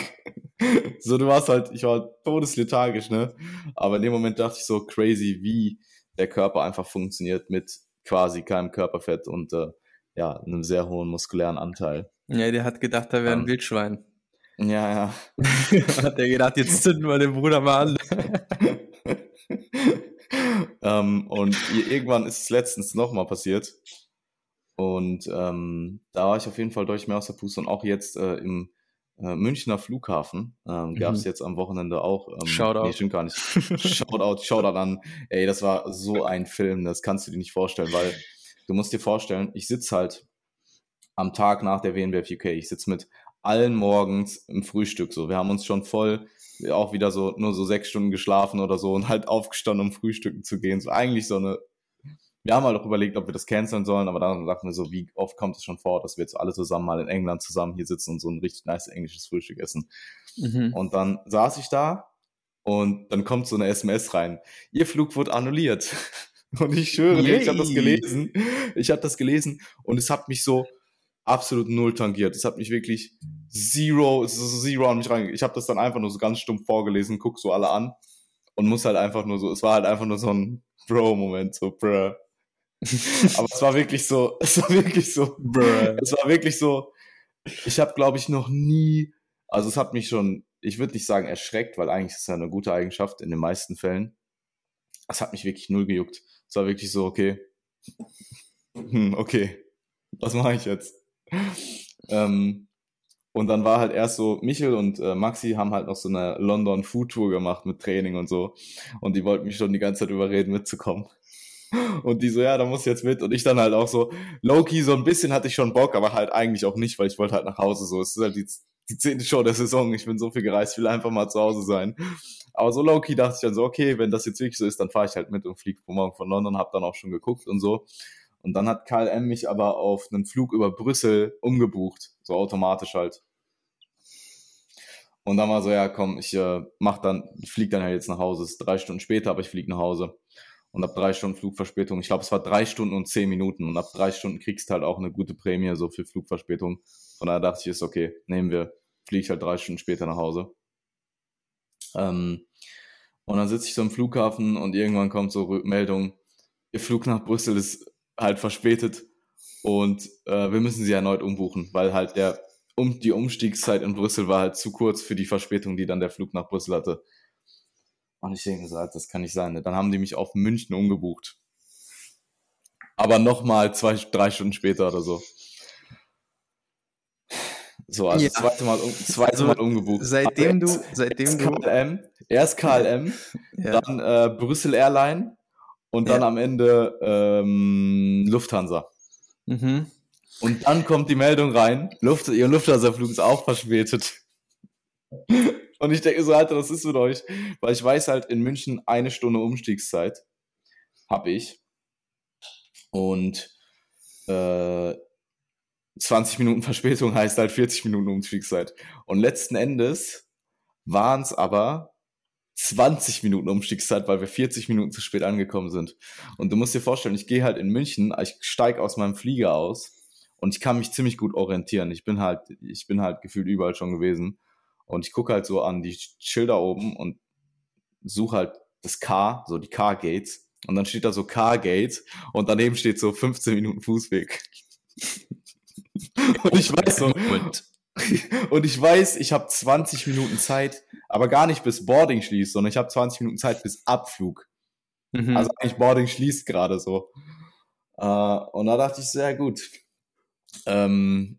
So, 1.02 1.16
du 1.16 1.26
warst 1.26 1.48
halt, 1.48 1.70
ich 1.72 1.84
war 1.84 2.10
todeslethargisch, 2.22 3.08
ne? 3.08 3.34
Aber 3.74 3.96
in 3.96 4.02
dem 4.02 4.12
Moment 4.12 4.38
dachte 4.38 4.58
ich 4.58 4.66
so 4.66 4.84
crazy, 4.84 5.38
wie 5.40 5.80
der 6.18 6.28
Körper 6.28 6.62
einfach 6.62 6.86
funktioniert 6.86 7.48
mit 7.48 7.72
quasi 8.04 8.42
keinem 8.42 8.70
Körperfett 8.70 9.26
und 9.26 9.54
äh, 9.54 9.68
ja, 10.16 10.38
einem 10.38 10.62
sehr 10.62 10.86
hohen 10.86 11.08
muskulären 11.08 11.56
Anteil. 11.56 12.10
Ja, 12.32 12.50
der 12.50 12.64
hat 12.64 12.80
gedacht, 12.80 13.12
er 13.12 13.24
wäre 13.24 13.32
ein 13.34 13.40
Ähm. 13.40 13.46
Wildschwein. 13.46 14.04
Ja, 14.58 14.66
ja. 14.92 15.14
hat 16.02 16.18
der 16.18 16.28
gedacht, 16.28 16.56
jetzt 16.58 16.82
zünden 16.82 17.08
wir 17.08 17.18
den 17.18 17.32
Bruder 17.32 17.60
mal 17.60 17.88
an. 17.88 17.98
ähm, 20.82 21.26
und 21.28 21.56
irgendwann 21.90 22.26
ist 22.26 22.42
es 22.42 22.50
letztens 22.50 22.94
nochmal 22.94 23.26
passiert. 23.26 23.72
Und 24.76 25.26
ähm, 25.32 26.00
da 26.12 26.28
war 26.28 26.36
ich 26.36 26.46
auf 26.46 26.56
jeden 26.58 26.70
Fall 26.70 26.86
deutlich 26.86 27.08
mehr 27.08 27.18
aus 27.18 27.26
der 27.26 27.34
Puste. 27.34 27.60
Und 27.60 27.68
auch 27.68 27.84
jetzt 27.84 28.16
äh, 28.16 28.36
im 28.36 28.70
äh, 29.18 29.34
Münchner 29.34 29.78
Flughafen 29.78 30.56
ähm, 30.66 30.94
gab 30.94 31.14
es 31.14 31.24
Mhm. 31.24 31.28
jetzt 31.30 31.42
am 31.42 31.56
Wochenende 31.56 32.02
auch. 32.02 32.28
Ähm, 32.28 32.46
Shoutout. 32.46 32.84
Nee, 32.86 32.92
stimmt 32.92 33.12
gar 33.12 33.22
nicht. 33.24 33.36
Shoutout, 33.76 34.42
Shoutout 34.42 34.78
an. 34.78 35.00
Ey, 35.28 35.46
das 35.46 35.62
war 35.62 35.92
so 35.92 36.24
ein 36.24 36.46
Film, 36.46 36.84
das 36.84 37.02
kannst 37.02 37.26
du 37.26 37.30
dir 37.30 37.38
nicht 37.38 37.52
vorstellen, 37.52 37.92
weil 37.92 38.14
du 38.68 38.74
musst 38.74 38.92
dir 38.92 39.00
vorstellen, 39.00 39.50
ich 39.54 39.66
sitze 39.66 39.96
halt 39.96 40.26
am 41.16 41.32
Tag 41.32 41.62
nach 41.62 41.80
der 41.80 41.94
WNBF 41.94 42.30
UK, 42.30 42.46
ich 42.46 42.68
sitze 42.68 42.90
mit 42.90 43.08
allen 43.42 43.74
morgens 43.74 44.36
im 44.48 44.62
Frühstück 44.62 45.12
so. 45.12 45.28
Wir 45.28 45.36
haben 45.36 45.50
uns 45.50 45.64
schon 45.64 45.84
voll 45.84 46.26
auch 46.68 46.92
wieder 46.92 47.10
so 47.10 47.34
nur 47.38 47.54
so 47.54 47.64
sechs 47.64 47.88
Stunden 47.88 48.10
geschlafen 48.10 48.60
oder 48.60 48.78
so 48.78 48.92
und 48.92 49.08
halt 49.08 49.28
aufgestanden, 49.28 49.86
um 49.86 49.92
frühstücken 49.92 50.44
zu 50.44 50.60
gehen. 50.60 50.80
So 50.80 50.90
eigentlich 50.90 51.26
so 51.26 51.36
eine. 51.36 51.58
Wir 52.42 52.54
haben 52.54 52.64
halt 52.64 52.78
auch 52.78 52.86
überlegt, 52.86 53.18
ob 53.18 53.28
wir 53.28 53.34
das 53.34 53.44
canceln 53.44 53.84
sollen, 53.84 54.08
aber 54.08 54.18
dann 54.18 54.46
dachten 54.46 54.66
wir 54.66 54.72
so, 54.72 54.90
wie 54.90 55.10
oft 55.14 55.36
kommt 55.36 55.56
es 55.56 55.64
schon 55.64 55.76
vor, 55.76 56.00
dass 56.00 56.16
wir 56.16 56.22
jetzt 56.22 56.38
alle 56.38 56.54
zusammen 56.54 56.86
mal 56.86 56.98
in 57.00 57.08
England 57.08 57.42
zusammen 57.42 57.74
hier 57.74 57.84
sitzen 57.84 58.12
und 58.12 58.20
so 58.20 58.30
ein 58.30 58.40
richtig 58.40 58.64
nice 58.64 58.88
englisches 58.88 59.26
Frühstück 59.26 59.58
essen. 59.58 59.90
Mhm. 60.36 60.72
Und 60.74 60.94
dann 60.94 61.18
saß 61.26 61.58
ich 61.58 61.68
da 61.68 62.10
und 62.62 63.12
dann 63.12 63.24
kommt 63.24 63.46
so 63.46 63.56
eine 63.56 63.66
SMS 63.66 64.14
rein. 64.14 64.38
Ihr 64.72 64.86
Flug 64.86 65.16
wurde 65.16 65.34
annulliert. 65.34 65.94
Und 66.58 66.76
ich 66.76 66.90
schwöre 66.90 67.22
dir, 67.22 67.40
ich 67.40 67.46
habe 67.46 67.58
das 67.58 67.68
Yay. 67.68 67.74
gelesen. 67.76 68.32
Ich 68.74 68.90
habe 68.90 69.00
das 69.00 69.16
gelesen 69.16 69.60
und 69.84 69.98
es 69.98 70.10
hat 70.10 70.26
mich 70.26 70.42
so 70.42 70.66
absolut 71.30 71.68
null 71.68 71.94
tangiert. 71.94 72.34
Es 72.34 72.44
hat 72.44 72.56
mich 72.56 72.70
wirklich 72.70 73.16
zero, 73.48 74.24
es 74.24 74.32
ist 74.32 74.52
so 74.52 74.60
zero 74.60 74.88
an 74.88 74.98
mich 74.98 75.08
rein. 75.08 75.30
Ich 75.32 75.42
habe 75.42 75.54
das 75.54 75.66
dann 75.66 75.78
einfach 75.78 76.00
nur 76.00 76.10
so 76.10 76.18
ganz 76.18 76.40
stumpf 76.40 76.66
vorgelesen, 76.66 77.18
guck 77.18 77.38
so 77.38 77.52
alle 77.52 77.70
an 77.70 77.92
und 78.54 78.66
muss 78.66 78.84
halt 78.84 78.96
einfach 78.96 79.24
nur 79.24 79.38
so, 79.38 79.50
es 79.52 79.62
war 79.62 79.74
halt 79.74 79.86
einfach 79.86 80.06
nur 80.06 80.18
so 80.18 80.32
ein 80.32 80.62
Bro-Moment, 80.88 81.54
so 81.54 81.70
bruh. 81.70 82.12
Aber 83.36 83.48
es 83.50 83.62
war 83.62 83.74
wirklich 83.74 84.06
so, 84.06 84.38
es 84.40 84.60
war 84.60 84.70
wirklich 84.70 85.12
so, 85.12 85.36
Bruh. 85.38 85.96
es 86.02 86.12
war 86.12 86.28
wirklich 86.28 86.58
so, 86.58 86.92
ich 87.64 87.78
habe, 87.78 87.92
glaube 87.94 88.18
ich, 88.18 88.28
noch 88.28 88.48
nie, 88.48 89.14
also 89.48 89.68
es 89.68 89.76
hat 89.76 89.92
mich 89.92 90.08
schon, 90.08 90.44
ich 90.60 90.78
würde 90.78 90.94
nicht 90.94 91.06
sagen 91.06 91.26
erschreckt, 91.26 91.78
weil 91.78 91.90
eigentlich 91.90 92.12
ist 92.12 92.22
es 92.22 92.26
ja 92.26 92.34
eine 92.34 92.50
gute 92.50 92.72
Eigenschaft 92.72 93.20
in 93.20 93.30
den 93.30 93.38
meisten 93.38 93.76
Fällen. 93.76 94.16
Es 95.08 95.20
hat 95.20 95.32
mich 95.32 95.44
wirklich 95.44 95.70
null 95.70 95.86
gejuckt. 95.86 96.20
Es 96.48 96.56
war 96.56 96.66
wirklich 96.66 96.92
so, 96.92 97.04
okay, 97.04 97.40
hm, 98.74 99.14
okay, 99.14 99.64
was 100.18 100.34
mache 100.34 100.54
ich 100.54 100.64
jetzt? 100.64 100.99
Ähm, 102.12 102.66
und 103.32 103.46
dann 103.46 103.64
war 103.64 103.78
halt 103.78 103.92
erst 103.92 104.16
so, 104.16 104.40
Michel 104.42 104.74
und 104.74 104.98
äh, 104.98 105.14
Maxi 105.14 105.52
haben 105.52 105.72
halt 105.72 105.86
noch 105.86 105.94
so 105.94 106.08
eine 106.08 106.36
London 106.38 106.82
Food 106.82 107.12
Tour 107.12 107.30
gemacht 107.30 107.64
mit 107.66 107.80
Training 107.80 108.16
und 108.16 108.28
so. 108.28 108.54
Und 109.00 109.14
die 109.14 109.24
wollten 109.24 109.46
mich 109.46 109.56
schon 109.56 109.72
die 109.72 109.78
ganze 109.78 110.00
Zeit 110.00 110.10
überreden, 110.10 110.52
mitzukommen. 110.52 111.06
Und 112.02 112.22
die 112.22 112.30
so, 112.30 112.40
ja, 112.40 112.58
da 112.58 112.64
muss 112.64 112.84
jetzt 112.84 113.04
mit. 113.04 113.22
Und 113.22 113.32
ich 113.32 113.44
dann 113.44 113.60
halt 113.60 113.74
auch 113.74 113.86
so, 113.86 114.12
Loki, 114.42 114.82
so 114.82 114.92
ein 114.94 115.04
bisschen 115.04 115.32
hatte 115.32 115.46
ich 115.46 115.54
schon 115.54 115.72
Bock, 115.72 115.94
aber 115.94 116.12
halt 116.12 116.32
eigentlich 116.32 116.64
auch 116.64 116.74
nicht, 116.74 116.98
weil 116.98 117.06
ich 117.06 117.16
wollte 117.18 117.34
halt 117.34 117.44
nach 117.44 117.58
Hause 117.58 117.86
so. 117.86 118.00
Es 118.00 118.16
ist 118.16 118.22
halt 118.22 118.34
die, 118.34 118.46
die 118.88 118.98
zehnte 118.98 119.24
Show 119.24 119.44
der 119.44 119.54
Saison. 119.54 119.94
Ich 119.94 120.04
bin 120.04 120.18
so 120.18 120.32
viel 120.32 120.42
gereist, 120.42 120.72
ich 120.72 120.78
will 120.78 120.88
einfach 120.88 121.10
mal 121.10 121.28
zu 121.28 121.38
Hause 121.40 121.62
sein. 121.62 121.94
Aber 122.54 122.72
so 122.72 122.82
Loki 122.82 123.14
dachte 123.14 123.36
ich 123.36 123.40
dann 123.42 123.54
so, 123.54 123.62
okay, 123.62 123.98
wenn 123.98 124.10
das 124.10 124.24
jetzt 124.26 124.40
wirklich 124.40 124.58
so 124.58 124.66
ist, 124.66 124.80
dann 124.80 124.90
fahre 124.90 125.06
ich 125.06 125.14
halt 125.14 125.30
mit 125.30 125.46
und 125.46 125.60
fliege 125.60 125.80
morgen 125.86 126.16
von 126.16 126.28
London, 126.28 126.56
hab 126.58 126.72
dann 126.72 126.82
auch 126.82 126.96
schon 126.96 127.12
geguckt 127.12 127.46
und 127.46 127.60
so. 127.60 127.86
Und 128.42 128.54
dann 128.54 128.68
hat 128.68 128.86
KLM 128.86 129.26
mich 129.26 129.48
aber 129.48 129.76
auf 129.76 130.08
einen 130.12 130.24
Flug 130.24 130.52
über 130.52 130.70
Brüssel 130.70 131.36
umgebucht, 131.40 132.10
so 132.22 132.34
automatisch 132.34 132.94
halt. 132.94 133.22
Und 135.24 135.36
dann 135.36 135.50
war 135.50 135.62
so, 135.62 135.70
ja, 135.70 135.88
komm, 135.88 136.18
ich 136.18 136.32
äh, 136.34 136.62
mach 136.78 136.98
dann, 136.98 137.28
flieg 137.46 137.70
dann 137.70 137.82
halt 137.82 137.94
jetzt 137.94 138.08
nach 138.08 138.18
Hause. 138.18 138.44
Es 138.44 138.52
ist 138.52 138.58
drei 138.58 138.78
Stunden 138.78 139.00
später, 139.00 139.30
aber 139.30 139.40
ich 139.40 139.50
flieg 139.50 139.68
nach 139.68 139.76
Hause. 139.76 140.18
Und 140.72 140.84
ab 140.84 140.94
drei 140.94 141.12
Stunden 141.12 141.36
Flugverspätung, 141.36 142.00
ich 142.00 142.06
glaube, 142.06 142.22
es 142.22 142.32
war 142.32 142.42
drei 142.42 142.64
Stunden 142.64 142.94
und 142.94 143.06
zehn 143.06 143.28
Minuten. 143.28 143.68
Und 143.68 143.76
ab 143.76 143.90
drei 143.92 144.12
Stunden 144.12 144.38
kriegst 144.38 144.70
du 144.70 144.74
halt 144.74 144.84
auch 144.84 144.98
eine 144.98 145.12
gute 145.12 145.34
Prämie, 145.34 145.76
so 145.76 145.90
für 145.90 146.04
Flugverspätung. 146.06 146.80
Von 147.18 147.26
daher 147.26 147.40
dachte 147.40 147.60
ich, 147.60 147.66
ist 147.66 147.82
okay, 147.82 148.14
nehmen 148.26 148.50
wir. 148.50 148.72
Fliege 149.06 149.24
ich 149.24 149.30
halt 149.30 149.42
drei 149.42 149.58
Stunden 149.58 149.78
später 149.78 150.06
nach 150.06 150.16
Hause. 150.16 150.54
Ähm, 151.94 152.46
und 153.26 153.36
dann 153.36 153.48
sitze 153.48 153.66
ich 153.66 153.74
so 153.74 153.82
im 153.82 153.90
Flughafen 153.90 154.56
und 154.56 154.74
irgendwann 154.74 155.10
kommt 155.10 155.32
so 155.32 155.44
Rückmeldung, 155.44 156.14
Ihr 156.72 156.80
Flug 156.80 157.06
nach 157.06 157.24
Brüssel 157.24 157.56
ist 157.56 157.89
halt 158.20 158.38
verspätet 158.38 159.02
und 159.62 160.08
äh, 160.26 160.52
wir 160.52 160.60
müssen 160.60 160.84
sie 160.84 160.92
erneut 160.92 161.22
umbuchen, 161.22 161.70
weil 161.72 161.92
halt 161.92 162.16
der 162.16 162.40
um 162.76 162.98
die 163.00 163.12
Umstiegszeit 163.12 163.82
in 163.82 163.94
Brüssel 163.94 164.26
war 164.26 164.40
halt 164.40 164.56
zu 164.56 164.72
kurz 164.72 165.02
für 165.02 165.14
die 165.14 165.26
Verspätung, 165.26 165.76
die 165.76 165.84
dann 165.86 166.00
der 166.00 166.08
Flug 166.10 166.32
nach 166.32 166.48
Brüssel 166.48 166.74
hatte. 166.74 167.02
Und 168.20 168.32
ich 168.34 168.42
denke 168.42 168.68
das 168.70 169.08
kann 169.08 169.22
nicht 169.22 169.32
sein. 169.32 169.52
ne? 169.52 169.62
Dann 169.62 169.74
haben 169.74 169.92
die 169.92 169.98
mich 169.98 170.14
auf 170.14 170.34
München 170.34 170.74
umgebucht. 170.74 171.36
Aber 172.96 173.18
nochmal 173.18 173.74
zwei, 173.74 173.94
drei 173.94 174.30
Stunden 174.30 174.52
später 174.52 174.88
oder 174.88 175.00
so. 175.00 175.22
So, 177.88 178.08
also 178.08 178.24
Ja. 178.24 178.30
zweite 178.30 178.64
Mal, 178.64 178.78
um, 178.78 178.92
zweite 178.94 179.32
Also, 179.32 179.46
Mal 179.46 179.58
umgebucht. 179.58 180.04
Seitdem 180.04 180.60
du, 180.60 180.66
seitdem 180.92 181.26
erst 181.26 181.40
du, 181.40 181.50
KLM, 181.50 182.04
erst 182.28 182.56
KLM, 182.56 183.12
ja, 183.56 183.80
dann 183.80 184.00
äh, 184.00 184.34
Brüssel 184.36 184.74
Airline 184.74 185.36
und 185.90 186.08
dann 186.08 186.22
Ja. 186.22 186.28
am 186.28 186.36
Ende 186.36 186.98
ähm, 187.02 188.26
Lufthansa. 188.28 188.88
mhm. 189.46 189.86
Und 190.42 190.66
dann 190.66 190.86
kommt 190.86 191.10
die 191.10 191.16
Meldung 191.16 191.54
rein, 191.54 191.94
Luft, 192.00 192.28
ihr 192.28 192.48
Lufthansa-Flug 192.48 193.10
ist 193.10 193.18
auch 193.18 193.44
verspätet. 193.44 194.22
Und 195.78 195.92
ich 195.92 196.00
denke 196.00 196.22
so, 196.22 196.32
Alter, 196.34 196.56
was 196.56 196.70
ist 196.70 196.84
mit 196.84 196.96
euch? 196.96 197.22
Weil 197.60 197.72
ich 197.74 197.82
weiß 197.82 198.08
halt, 198.08 198.26
in 198.26 198.40
München 198.42 198.80
eine 198.86 199.10
Stunde 199.10 199.38
Umstiegszeit 199.40 200.18
habe 201.10 201.30
ich. 201.30 201.60
Und 202.90 203.50
äh, 204.28 204.94
20 205.98 206.38
Minuten 206.38 206.62
Verspätung 206.62 207.14
heißt 207.14 207.36
halt 207.38 207.50
40 207.52 207.84
Minuten 207.86 208.08
Umstiegszeit. 208.08 208.74
Und 209.06 209.18
letzten 209.18 209.56
Endes 209.56 210.28
waren 210.86 211.22
es 211.22 211.32
aber 211.32 211.92
20 212.62 213.22
Minuten 213.22 213.48
Umstiegszeit, 213.48 214.06
weil 214.06 214.20
wir 214.20 214.28
40 214.28 214.68
Minuten 214.68 214.92
zu 214.92 215.00
spät 215.00 215.22
angekommen 215.22 215.70
sind. 215.70 215.96
Und 216.36 216.52
du 216.52 216.56
musst 216.56 216.74
dir 216.74 216.80
vorstellen, 216.80 217.14
ich 217.14 217.26
gehe 217.26 217.42
halt 217.42 217.56
in 217.56 217.70
München, 217.70 218.14
ich 218.20 218.36
steige 218.40 218.82
aus 218.82 218.98
meinem 218.98 219.14
Flieger 219.14 219.54
aus 219.54 219.96
und 220.36 220.54
ich 220.54 220.60
kann 220.60 220.78
mich 220.78 220.92
ziemlich 220.92 221.16
gut 221.16 221.34
orientieren. 221.34 221.90
Ich 221.90 222.04
bin 222.04 222.20
halt, 222.20 222.40
ich 222.60 222.86
bin 222.86 223.00
halt 223.00 223.22
gefühlt 223.22 223.46
überall 223.46 223.74
schon 223.74 223.92
gewesen. 223.92 224.38
Und 224.84 225.06
ich 225.06 225.12
gucke 225.12 225.32
halt 225.32 225.46
so 225.46 225.62
an 225.62 225.82
die 225.82 225.98
Schilder 226.18 226.60
oben 226.60 226.96
und 226.96 227.18
suche 228.02 228.36
halt 228.36 228.52
das 228.82 229.00
Car, 229.00 229.44
so 229.48 229.56
die 229.56 229.68
Car 229.68 229.96
Gates. 229.96 230.46
Und 230.66 230.74
dann 230.74 230.84
steht 230.84 231.06
da 231.06 231.12
so 231.12 231.24
Car 231.24 231.56
Gate 231.56 232.04
und 232.34 232.48
daneben 232.48 232.76
steht 232.76 232.98
so 232.98 233.12
15 233.12 233.54
Minuten 233.54 233.80
Fußweg. 233.80 234.42
und 236.42 236.58
ich 236.58 236.70
weiß 236.72 236.96
so, 236.96 237.06
und 238.50 238.66
ich 238.66 238.78
weiß, 238.78 239.16
ich 239.16 239.32
habe 239.32 239.48
20 239.48 240.06
Minuten 240.08 240.38
Zeit, 240.38 240.82
aber 241.10 241.28
gar 241.28 241.46
nicht 241.46 241.62
bis 241.64 241.84
Boarding 241.84 242.22
schließt, 242.22 242.52
sondern 242.52 242.70
ich 242.70 242.76
habe 242.76 242.88
20 242.88 243.20
Minuten 243.20 243.38
Zeit 243.38 243.62
bis 243.62 243.86
Abflug. 243.86 244.48
Mhm. 245.12 245.36
Also 245.36 245.50
eigentlich 245.58 245.76
Boarding 245.76 246.06
schließt 246.06 246.46
gerade 246.46 246.78
so. 246.78 247.10
Äh, 247.96 248.06
und 248.06 248.66
da 248.66 248.76
dachte 248.76 249.00
ich, 249.00 249.10
sehr 249.10 249.34
gut. 249.34 249.60
Ähm, 250.66 251.38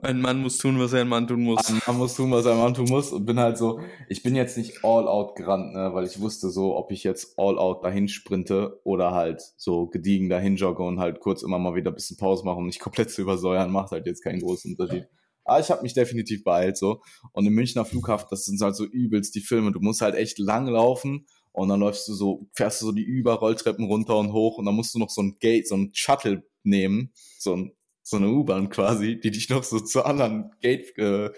ein 0.00 0.20
Mann 0.20 0.40
muss 0.40 0.56
tun, 0.56 0.80
was 0.80 0.94
ein 0.94 1.06
Mann 1.06 1.28
tun 1.28 1.42
muss. 1.42 1.68
Ein 1.68 1.82
Mann 1.86 1.98
muss 1.98 2.14
tun, 2.16 2.30
was 2.30 2.46
ein 2.46 2.56
Mann 2.56 2.72
tun 2.72 2.88
muss. 2.88 3.12
Und 3.12 3.26
bin 3.26 3.38
halt 3.38 3.58
so, 3.58 3.80
ich 4.08 4.22
bin 4.22 4.34
jetzt 4.34 4.56
nicht 4.56 4.84
all 4.84 5.06
out 5.06 5.36
gerannt, 5.36 5.74
ne, 5.74 5.90
weil 5.92 6.06
ich 6.06 6.18
wusste 6.18 6.50
so, 6.50 6.76
ob 6.76 6.90
ich 6.90 7.04
jetzt 7.04 7.38
all 7.38 7.58
out 7.58 7.84
dahin 7.84 8.08
sprinte 8.08 8.80
oder 8.84 9.12
halt 9.12 9.42
so 9.56 9.86
gediegen 9.88 10.30
dahin 10.30 10.56
jogge 10.56 10.82
und 10.82 10.98
halt 10.98 11.20
kurz 11.20 11.42
immer 11.42 11.58
mal 11.58 11.74
wieder 11.74 11.90
ein 11.90 11.94
bisschen 11.94 12.16
Pause 12.16 12.44
mache, 12.44 12.56
um 12.56 12.66
nicht 12.66 12.80
komplett 12.80 13.10
zu 13.10 13.20
übersäuern, 13.20 13.70
macht 13.70 13.92
halt 13.92 14.06
jetzt 14.06 14.22
keinen 14.22 14.40
großen 14.40 14.74
Unterschied. 14.74 15.06
Aber 15.44 15.60
ich 15.60 15.70
habe 15.70 15.82
mich 15.82 15.94
definitiv 15.94 16.44
beeilt 16.44 16.76
so. 16.76 17.02
Und 17.32 17.46
im 17.46 17.54
Münchner 17.54 17.84
Flughafen, 17.84 18.28
das 18.30 18.44
sind 18.44 18.60
halt 18.60 18.76
so 18.76 18.84
übelst 18.84 19.34
die 19.34 19.40
Filme. 19.40 19.72
Du 19.72 19.80
musst 19.80 20.00
halt 20.00 20.14
echt 20.14 20.38
lang 20.38 20.66
laufen 20.66 21.26
und 21.52 21.68
dann 21.68 21.80
läufst 21.80 22.06
du 22.08 22.14
so, 22.14 22.48
fährst 22.54 22.80
du 22.80 22.86
so 22.86 22.92
die 22.92 23.02
Überrolltreppen 23.02 23.86
runter 23.86 24.16
und 24.18 24.32
hoch 24.32 24.58
und 24.58 24.64
dann 24.64 24.74
musst 24.74 24.94
du 24.94 24.98
noch 24.98 25.10
so 25.10 25.22
ein 25.22 25.36
Gate, 25.40 25.68
so 25.68 25.76
ein 25.76 25.90
Shuttle 25.92 26.44
nehmen, 26.62 27.12
so 27.38 27.56
ein 27.56 27.72
so 28.02 28.16
eine 28.16 28.28
U-Bahn 28.28 28.68
quasi, 28.68 29.18
die 29.18 29.30
dich 29.30 29.48
noch 29.48 29.62
so 29.62 29.80
zu 29.80 30.04
anderen 30.04 30.50
Gate 30.60 30.96
äh, 30.98 31.30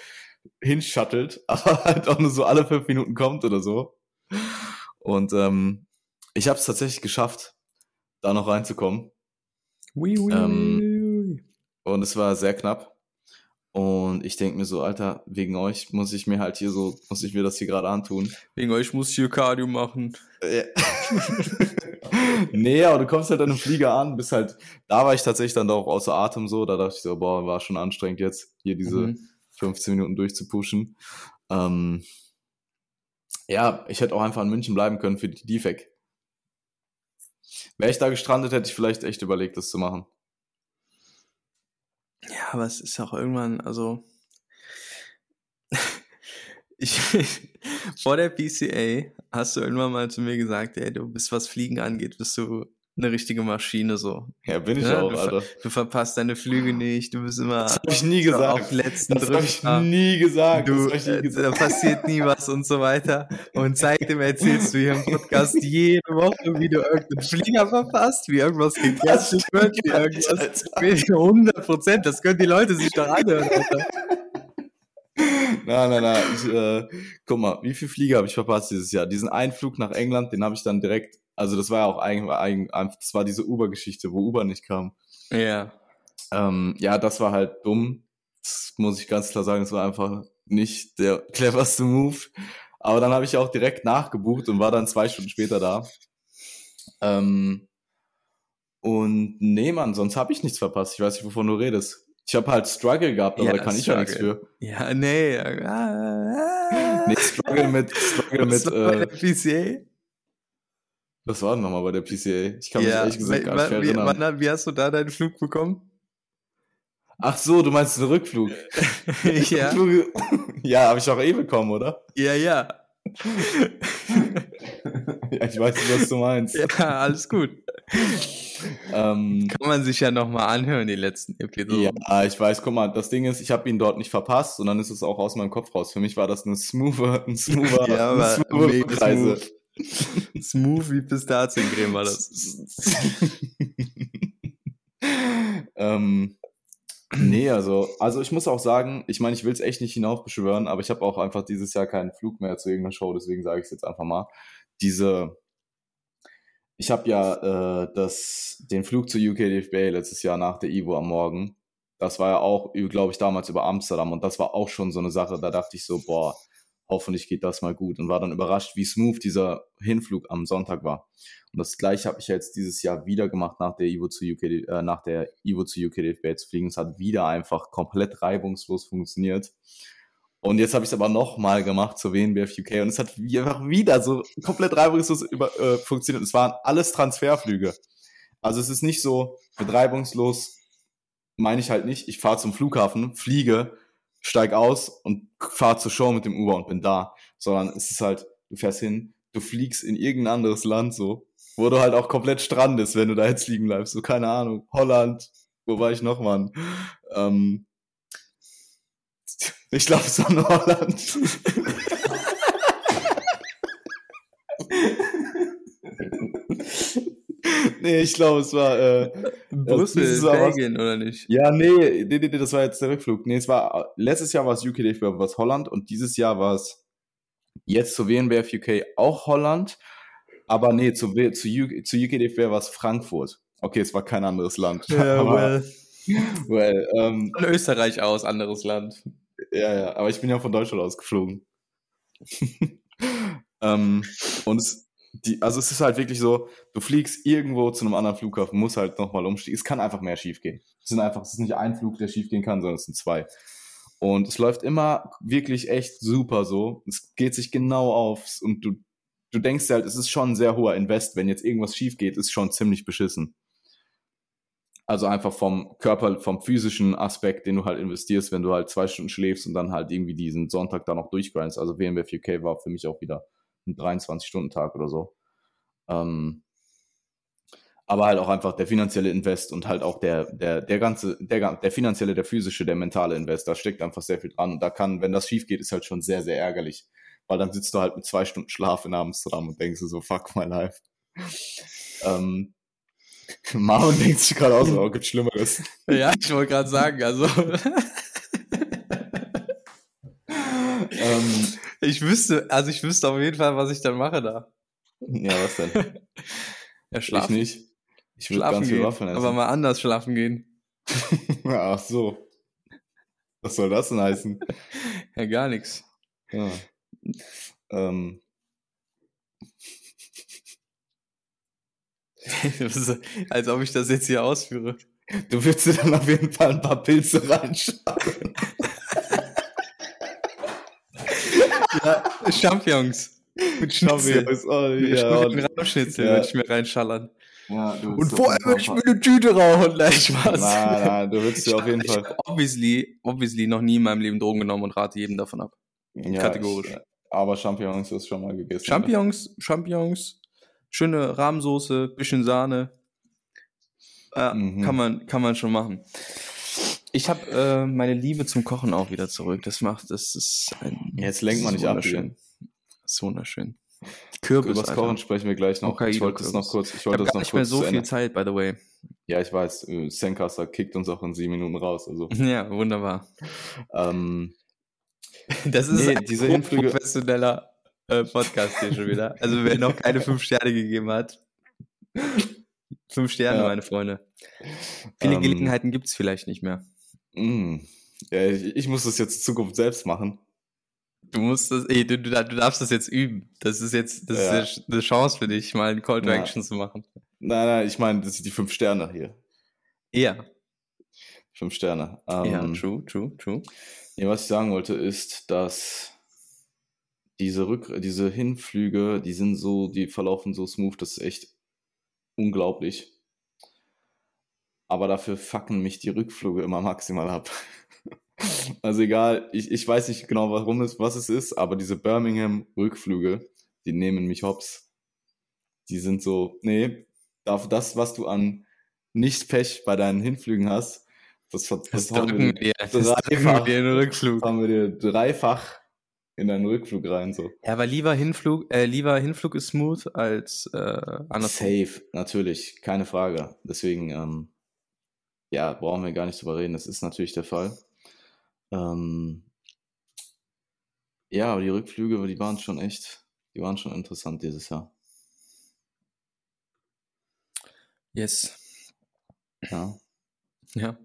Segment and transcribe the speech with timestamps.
[0.63, 3.97] hinshuttelt, aber halt auch nur so alle fünf Minuten kommt oder so.
[4.99, 5.87] Und ähm,
[6.33, 7.55] ich habe es tatsächlich geschafft,
[8.23, 9.11] da noch reinzukommen.
[9.95, 11.45] Oui, oui, ähm, oui,
[11.85, 12.94] und es war sehr knapp.
[13.75, 17.25] Und ich denke mir so, Alter, wegen euch muss ich mir halt hier so, muss
[17.25, 18.33] ich mir das hier gerade antun.
[18.55, 20.17] Wegen euch muss ich hier Cardio machen.
[20.45, 20.63] Ja.
[22.53, 24.57] nee, aber du kommst halt an einem Flieger an, bist halt,
[24.87, 27.59] da war ich tatsächlich dann auch außer Atem so, da dachte ich so, boah, war
[27.59, 29.29] schon anstrengend jetzt, hier diese mhm.
[29.59, 30.97] 15 Minuten durchzupushen.
[31.51, 32.05] Ähm,
[33.49, 35.89] ja, ich hätte auch einfach in München bleiben können für die Defect.
[37.77, 40.07] Wäre ich da gestrandet, hätte ich vielleicht echt überlegt, das zu machen.
[42.31, 44.05] Ja, aber es ist auch irgendwann, also
[46.79, 47.01] ich,
[48.03, 51.81] vor der PCA hast du irgendwann mal zu mir gesagt, ey, du bist, was Fliegen
[51.81, 52.67] angeht, bist du
[52.97, 54.29] eine richtige Maschine so.
[54.45, 55.43] Ja, bin ich ja, auch, du, Alter.
[55.63, 58.63] Du verpasst deine Flüge nicht, du bist immer das hab ich nie gesagt.
[58.63, 60.69] auf letzten Das habe ich nie gesagt.
[60.69, 61.47] Du, das ich nie gesagt.
[61.47, 63.29] Da passiert nie was und so weiter.
[63.55, 68.39] Und seitdem erzählst du hier im Podcast jede Woche, wie du irgendeinen Flieger verpasst, wie
[68.39, 70.65] irgendwas gegessen wird, wie irgendwas
[71.11, 72.07] 100 Prozent.
[72.07, 73.87] Das können die Leute sich doch anhören, Alter.
[75.67, 76.23] Nein, nein, nein.
[76.35, 76.87] Ich, äh,
[77.27, 79.07] guck mal, wie viele Flieger habe ich verpasst dieses Jahr?
[79.07, 81.99] Diesen einen Flug nach England, den habe ich dann direkt also das war ja auch
[81.99, 84.95] eigentlich, das war diese Uber-Geschichte, wo Uber nicht kam.
[85.31, 85.73] Ja.
[86.33, 88.05] Ähm, ja, das war halt dumm.
[88.43, 92.19] Das muss ich ganz klar sagen, es war einfach nicht der cleverste Move.
[92.81, 95.87] Aber dann habe ich auch direkt nachgebucht und war dann zwei Stunden später da.
[97.01, 97.69] Ähm,
[98.81, 100.95] und nee, Mann, sonst habe ich nichts verpasst.
[100.95, 102.07] Ich weiß nicht, wovon du redest.
[102.27, 104.05] Ich habe halt Struggle gehabt, aber ja, da kann Struggle.
[104.05, 104.49] ich ja nichts für.
[104.61, 105.39] Ja, nee.
[107.07, 108.67] Nee, Struggle mit, Struggle mit.
[108.67, 109.87] Äh,
[111.27, 112.59] Was war denn nochmal bei der PCA?
[112.59, 114.15] Ich kann mich ehrlich gesagt gar nicht wie, erinnern.
[114.19, 115.91] Wann, wie hast du da deinen Flug bekommen?
[117.19, 118.51] Ach so, du meinst den Rückflug?
[119.51, 119.73] ja.
[120.63, 122.03] ja, habe ich auch eh bekommen, oder?
[122.15, 122.69] Ja, ja.
[125.31, 126.55] ja, ich weiß nicht, was du meinst.
[126.55, 126.67] Ja,
[127.01, 127.51] alles gut.
[128.93, 131.99] ähm, Kann man sich ja nochmal anhören, die letzten Episoden.
[132.09, 134.67] Ja, ich weiß, guck mal, das Ding ist, ich habe ihn dort nicht verpasst und
[134.67, 135.93] dann ist es auch aus meinem Kopf raus.
[135.93, 139.37] Für mich war das eine smoother, ein smoother, ja, eine smoother Reise.
[139.37, 139.54] Smooth.
[140.41, 142.31] Smooth wie Pistaziencreme war das.
[145.77, 146.37] ähm,
[147.17, 150.69] nee, also, also ich muss auch sagen, ich meine, ich will es echt nicht hinaufbeschwören,
[150.69, 153.61] aber ich habe auch einfach dieses Jahr keinen Flug mehr zu irgendeiner Show, deswegen sage
[153.61, 154.29] ich es jetzt einfach mal.
[154.81, 155.37] Diese,
[156.77, 161.09] ich habe ja äh, das, den Flug zu UKDFBA letztes Jahr nach der Ivo am
[161.09, 161.57] Morgen.
[161.99, 165.01] Das war ja auch, glaube ich, damals über Amsterdam und das war auch schon so
[165.01, 166.37] eine Sache, da dachte ich so, boah,
[166.89, 170.85] hoffentlich geht das mal gut und war dann überrascht, wie smooth dieser Hinflug am Sonntag
[170.85, 171.09] war.
[171.53, 174.43] Und das gleiche habe ich jetzt dieses Jahr wieder gemacht nach der Evo zu UK,
[174.43, 176.67] äh, nach der Evo zu UK DFB zu fliegen.
[176.67, 179.53] Es hat wieder einfach komplett reibungslos funktioniert.
[180.41, 183.67] Und jetzt habe ich es aber nochmal gemacht zur WNBF UK und es hat einfach
[183.67, 186.23] wieder so komplett reibungslos über, äh, funktioniert.
[186.23, 187.73] Es waren alles Transferflüge.
[188.43, 190.59] Also es ist nicht so, mit reibungslos
[191.37, 193.77] meine ich halt nicht, ich fahre zum Flughafen, fliege,
[194.25, 197.15] steig aus und fahr zur Show mit dem Uber und bin da.
[197.39, 201.69] Sondern es ist halt, du fährst hin, du fliegst in irgendein anderes Land so, wo
[201.69, 203.93] du halt auch komplett strandest, wenn du da jetzt liegen bleibst.
[203.93, 205.31] So, keine Ahnung, Holland,
[205.67, 206.51] wo war ich noch, Mann?
[207.15, 207.67] Ähm,
[209.71, 211.19] Ich glaube, es war nur Holland.
[217.85, 219.13] Nee, ich glaube, es war äh,
[219.51, 221.27] Brüssel, Belgien, oder nicht?
[221.29, 223.27] Ja, nee, nee, nee, das war jetzt der Rückflug.
[223.27, 226.39] Nee, es war letztes Jahr war es UK DFB, war es Holland und dieses Jahr
[226.39, 226.85] war es
[227.67, 229.79] jetzt zu WNBF UK auch Holland,
[230.47, 233.41] aber nee, zu, zu, UK, zu war es Frankfurt.
[233.61, 234.89] Okay, es war kein anderes Land.
[234.89, 235.65] Ja, aber, well.
[236.49, 239.05] well ähm, Von Österreich aus, anderes Land.
[239.53, 241.47] Ja, ja, aber ich bin ja von Deutschland ausgeflogen.
[243.61, 244.05] ähm,
[244.45, 248.17] und es, die, also es ist halt wirklich so, du fliegst irgendwo zu einem anderen
[248.17, 249.55] Flughafen, musst halt nochmal umsteigen.
[249.55, 250.61] Es kann einfach mehr schiefgehen.
[250.83, 253.27] Es sind einfach, es ist nicht ein Flug, der schiefgehen kann, sondern es sind zwei.
[254.01, 256.83] Und es läuft immer wirklich echt super so.
[256.87, 258.73] Es geht sich genau auf und du,
[259.31, 261.17] du denkst halt, es ist schon ein sehr hoher Invest.
[261.17, 263.35] Wenn jetzt irgendwas schief geht, ist schon ziemlich beschissen.
[264.87, 268.87] Also einfach vom Körper, vom physischen Aspekt, den du halt investierst, wenn du halt zwei
[268.87, 271.59] Stunden schläfst und dann halt irgendwie diesen Sonntag da noch durchgrindest.
[271.59, 273.25] Also WMWF UK war für mich auch wieder
[273.67, 275.15] ein 23-Stunden-Tag oder so.
[275.89, 276.45] Ähm,
[277.87, 281.57] aber halt auch einfach der finanzielle Invest und halt auch der, der, der ganze, der,
[281.57, 284.53] der finanzielle, der physische, der mentale Invest, da steckt einfach sehr viel dran.
[284.53, 286.87] Und da kann, wenn das schief geht, ist halt schon sehr, sehr ärgerlich.
[287.27, 290.01] Weil dann sitzt du halt mit zwei Stunden Schlaf in Amsterdam und denkst du so,
[290.01, 290.81] fuck my life.
[292.03, 292.55] ähm,
[293.53, 295.63] Marvin denkt sich gerade aus, oh, gibt Schlimmeres.
[295.89, 297.27] Ja, ich wollte gerade sagen, also.
[300.91, 301.55] ähm,
[301.85, 304.53] ich wüsste, also ich wüsste auf jeden Fall, was ich dann mache da.
[305.01, 305.71] Ja, was denn?
[306.91, 307.37] ja, schlafen.
[307.37, 307.75] Ich nicht.
[308.17, 309.19] Ich würde ganz viel Waffeln essen.
[309.19, 310.61] Aber mal anders schlafen gehen.
[311.45, 312.29] Ach so.
[313.43, 314.41] Was soll das denn heißen?
[315.17, 315.85] Ja, gar nichts.
[316.31, 316.51] Ja.
[317.71, 318.21] Ähm.
[323.31, 324.79] Als ob ich das jetzt hier ausführe.
[325.29, 328.35] Du würdest dir dann auf jeden Fall ein paar Pilze reinschauen.
[331.85, 333.23] Ja, Champions.
[333.61, 334.45] Mit Champions.
[334.47, 335.09] Oh, ja,
[335.57, 336.11] Rahmschnitzel ja.
[336.13, 337.11] würde ich mir reinschallern.
[337.49, 339.75] Ja, und vorher würde ich mir eine Tüte rauchen.
[339.79, 340.41] Nein, Spaß.
[340.41, 342.01] Nein, nein, du würdest dir auf jeden Fall.
[342.01, 345.43] Ich habe obviously, obviously noch nie in meinem Leben Drogen genommen und rate jedem davon
[345.43, 345.53] ab.
[345.95, 346.71] Ja, Kategorisch.
[346.71, 346.77] Ich,
[347.11, 348.65] aber Champignons ist schon mal gegessen.
[348.65, 350.21] Champignons, Champignons,
[350.71, 352.73] schöne Rahmsoße, bisschen Sahne.
[354.17, 354.63] Äh, mhm.
[354.63, 355.85] kann, man, kann man schon machen.
[356.95, 359.43] Ich habe äh, meine Liebe zum Kochen auch wieder zurück.
[359.43, 360.93] Das macht, das ist ein.
[360.97, 361.83] Jetzt lenkt man nicht ab.
[361.83, 362.15] Hier.
[362.83, 363.59] Das ist wunderschön.
[364.23, 364.53] Kürbis.
[364.53, 365.71] Über das Kochen sprechen wir gleich noch.
[365.71, 366.73] Okay, ich wollte es noch kurz.
[366.73, 368.55] Ich wollte ich es noch nicht mehr so viel Zeit, by the way.
[369.09, 369.67] Ja, ich weiß.
[369.89, 371.89] Zencaster kickt uns auch in sieben Minuten raus.
[371.89, 372.09] Also.
[372.15, 373.09] Ja, wunderbar.
[373.75, 374.33] Ähm,
[375.47, 377.51] das ist nee, ein diese Hinflüge professioneller
[377.89, 379.17] äh, Podcast hier schon wieder.
[379.21, 381.19] Also wer noch keine fünf Sterne gegeben hat.
[382.89, 383.49] Fünf Sterne, Ja.
[383.49, 384.07] meine Freunde.
[385.01, 386.65] Viele Ähm, Gelegenheiten gibt es vielleicht nicht mehr.
[387.15, 387.61] Mh.
[388.11, 390.19] ja, ich, ich muss das jetzt in Zukunft selbst machen.
[391.03, 393.31] Du musst das, ey, du, du, du darfst das jetzt üben.
[393.41, 394.41] Das ist jetzt das Ja.
[394.41, 396.11] ist eine Chance für dich, mal einen Call to.
[396.11, 396.85] Action zu machen.
[397.21, 399.15] Nein, nein, ich meine, das sind die fünf Sterne hier.
[399.93, 400.25] Ja.
[401.33, 402.01] Fünf Sterne.
[402.09, 403.43] Ähm, ja, true, true, true.
[403.97, 405.93] Nee, was ich sagen wollte, ist, dass
[407.21, 411.29] diese Rück diese Hinflüge, die sind so, die verlaufen so smooth, das ist echt
[412.17, 412.93] unglaublich.
[414.75, 417.31] Aber dafür fucken mich die Rückflüge immer maximal ab.
[418.63, 423.29] Also egal, ich, ich weiß nicht genau, warum es, was es ist, aber diese Birmingham-Rückflüge,
[423.67, 424.73] die nehmen mich hops.
[425.69, 426.87] Die sind so, nee,
[427.25, 428.47] das, was du an
[428.93, 430.87] Nicht-Pech bei deinen Hinflügen hast,
[431.33, 432.53] das, das, Das hauen wir wir.
[432.59, 433.45] Das wir dreifach.
[433.45, 434.23] dir in den Rückflug.
[434.23, 435.61] haben wir dir dreifach
[436.17, 437.13] in deinen Rückflug rein.
[437.13, 437.31] So.
[437.43, 440.59] Ja, aber lieber Hinflug, äh, lieber Hinflug ist smooth als äh,
[441.09, 441.49] andersrum.
[441.49, 443.37] Safe, natürlich, keine Frage.
[443.43, 444.34] Deswegen, ähm,
[445.35, 446.53] ja, brauchen wir gar nicht drüber reden.
[446.53, 447.57] Das ist natürlich der Fall.
[448.53, 449.25] Ähm,
[451.11, 453.05] ja, aber die Rückflüge, die waren schon echt,
[453.35, 454.73] die waren schon interessant dieses Jahr.
[457.93, 458.37] Yes.
[459.51, 459.77] Ja.
[460.55, 460.79] Ja.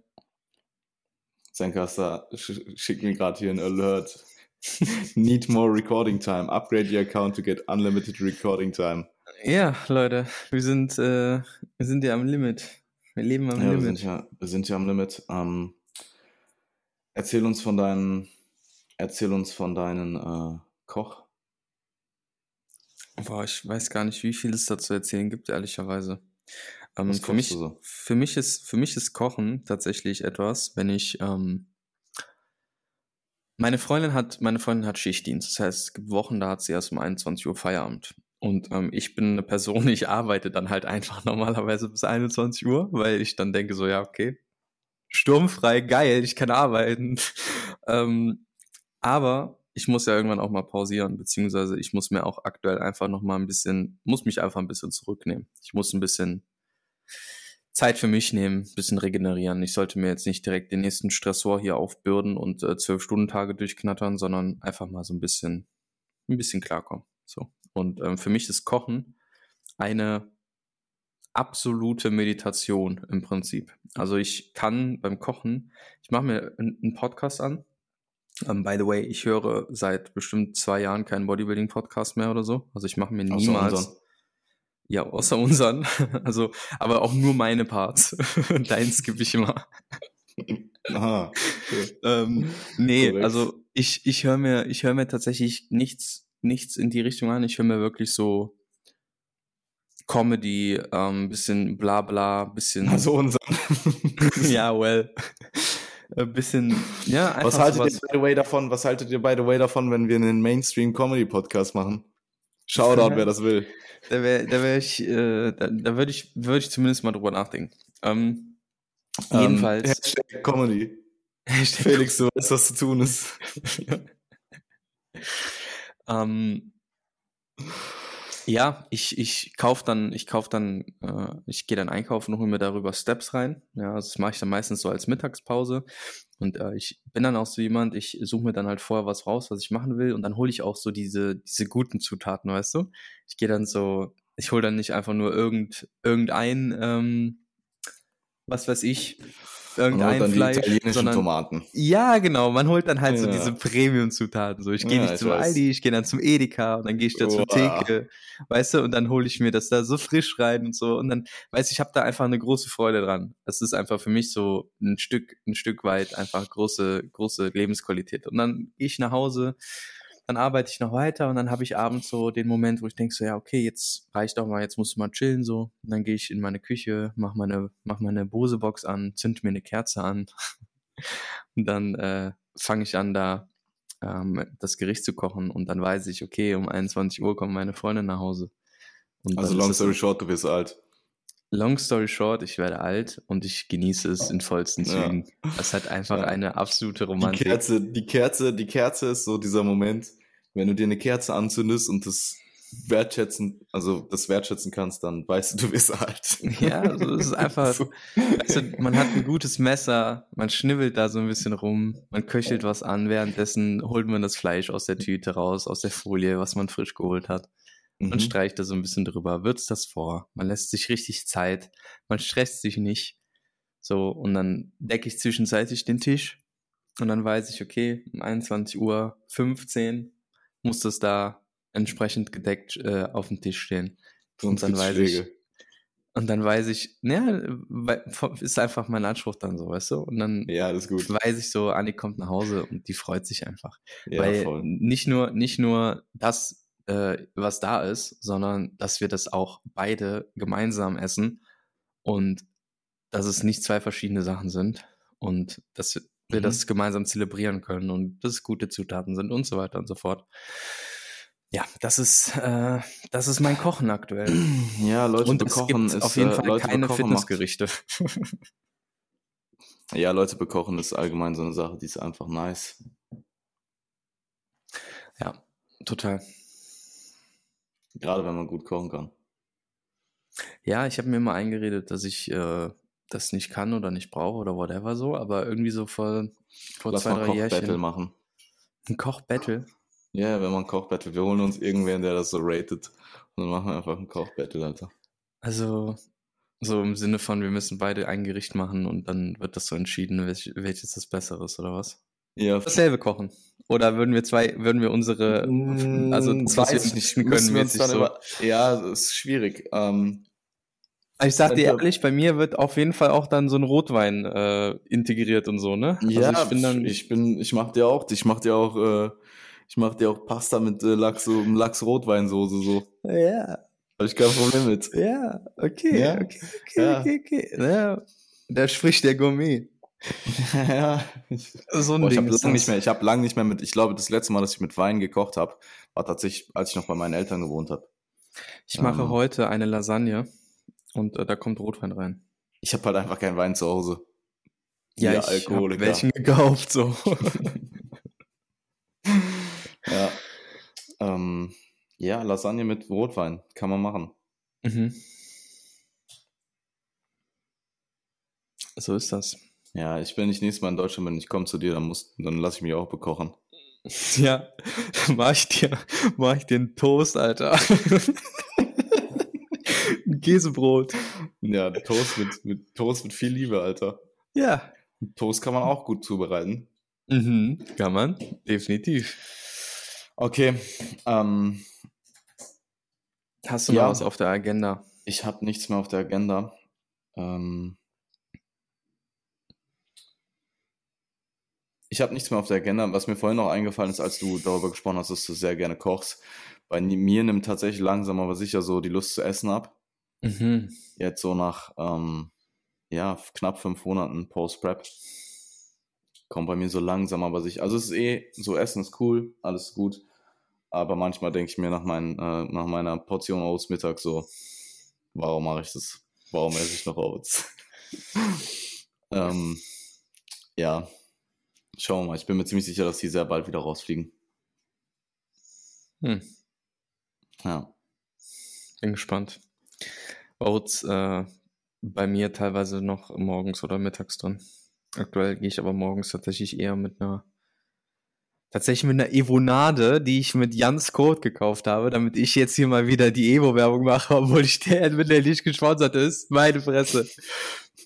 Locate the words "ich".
23.44-23.68, 30.90-31.20, 38.94-39.16, 39.90-40.08, 43.22-43.36, 46.24-46.36, 49.74-49.88, 51.80-51.94, 55.64-55.74, 59.64-59.74, 74.18-74.54, 76.02-76.12, 79.02-79.26, 82.88-82.96, 89.22-89.34, 93.74-94.06, 94.06-94.24, 94.68-94.84, 97.44-97.58, 114.78-115.02, 116.10-116.32, 116.58-116.72, 128.90-129.18, 129.20-129.56, 130.12-130.26, 131.46-131.68, 134.32-134.40, 136.76-137.00, 137.94-138.18, 139.62-139.72, 140.50-140.64, 143.28-143.38, 144.36-144.52, 148.84-149.22, 154.72-154.86, 155.72-155.82, 157.08-157.16, 159.26-159.40, 161.68-161.74, 161.74-161.80, 168.88-169.00, 170.72-170.80, 171.64-171.76, 172.88-172.94, 176.14-176.30, 182.84-182.96, 186.06-186.24, 192.44-192.60, 193.46-193.68, 225.08-225.20, 227.50-227.62, 234.98-235.24, 236.68-236.98, 241.38-241.52, 280.86-280.98, 282.04-282.32, 311.28-311.36, 316.32-316.50, 316.86-317.10, 317.40-317.52, 318.10-318.24, 319.68-319.76, 324.06-324.16, 332.12-332.18, 332.78-332.88, 333.62-333.72, 334.54-334.62, 336.70-336.78, 338.68-338.80, 342.62-342.74, 345.20-345.28, 360.00-360.18, 360.30-360.42, 361.18-361.30, 362.58-362.62, 365.32-365.48, 366.36-366.46, 385.06-385.26, 391.90-392.02, 411.52-411.58, 415.62-415.72, 416.76-416.86, 422.18-422.26, 435.48-435.60, 440.20-440.34, 442.18-442.36, 444.42-444.60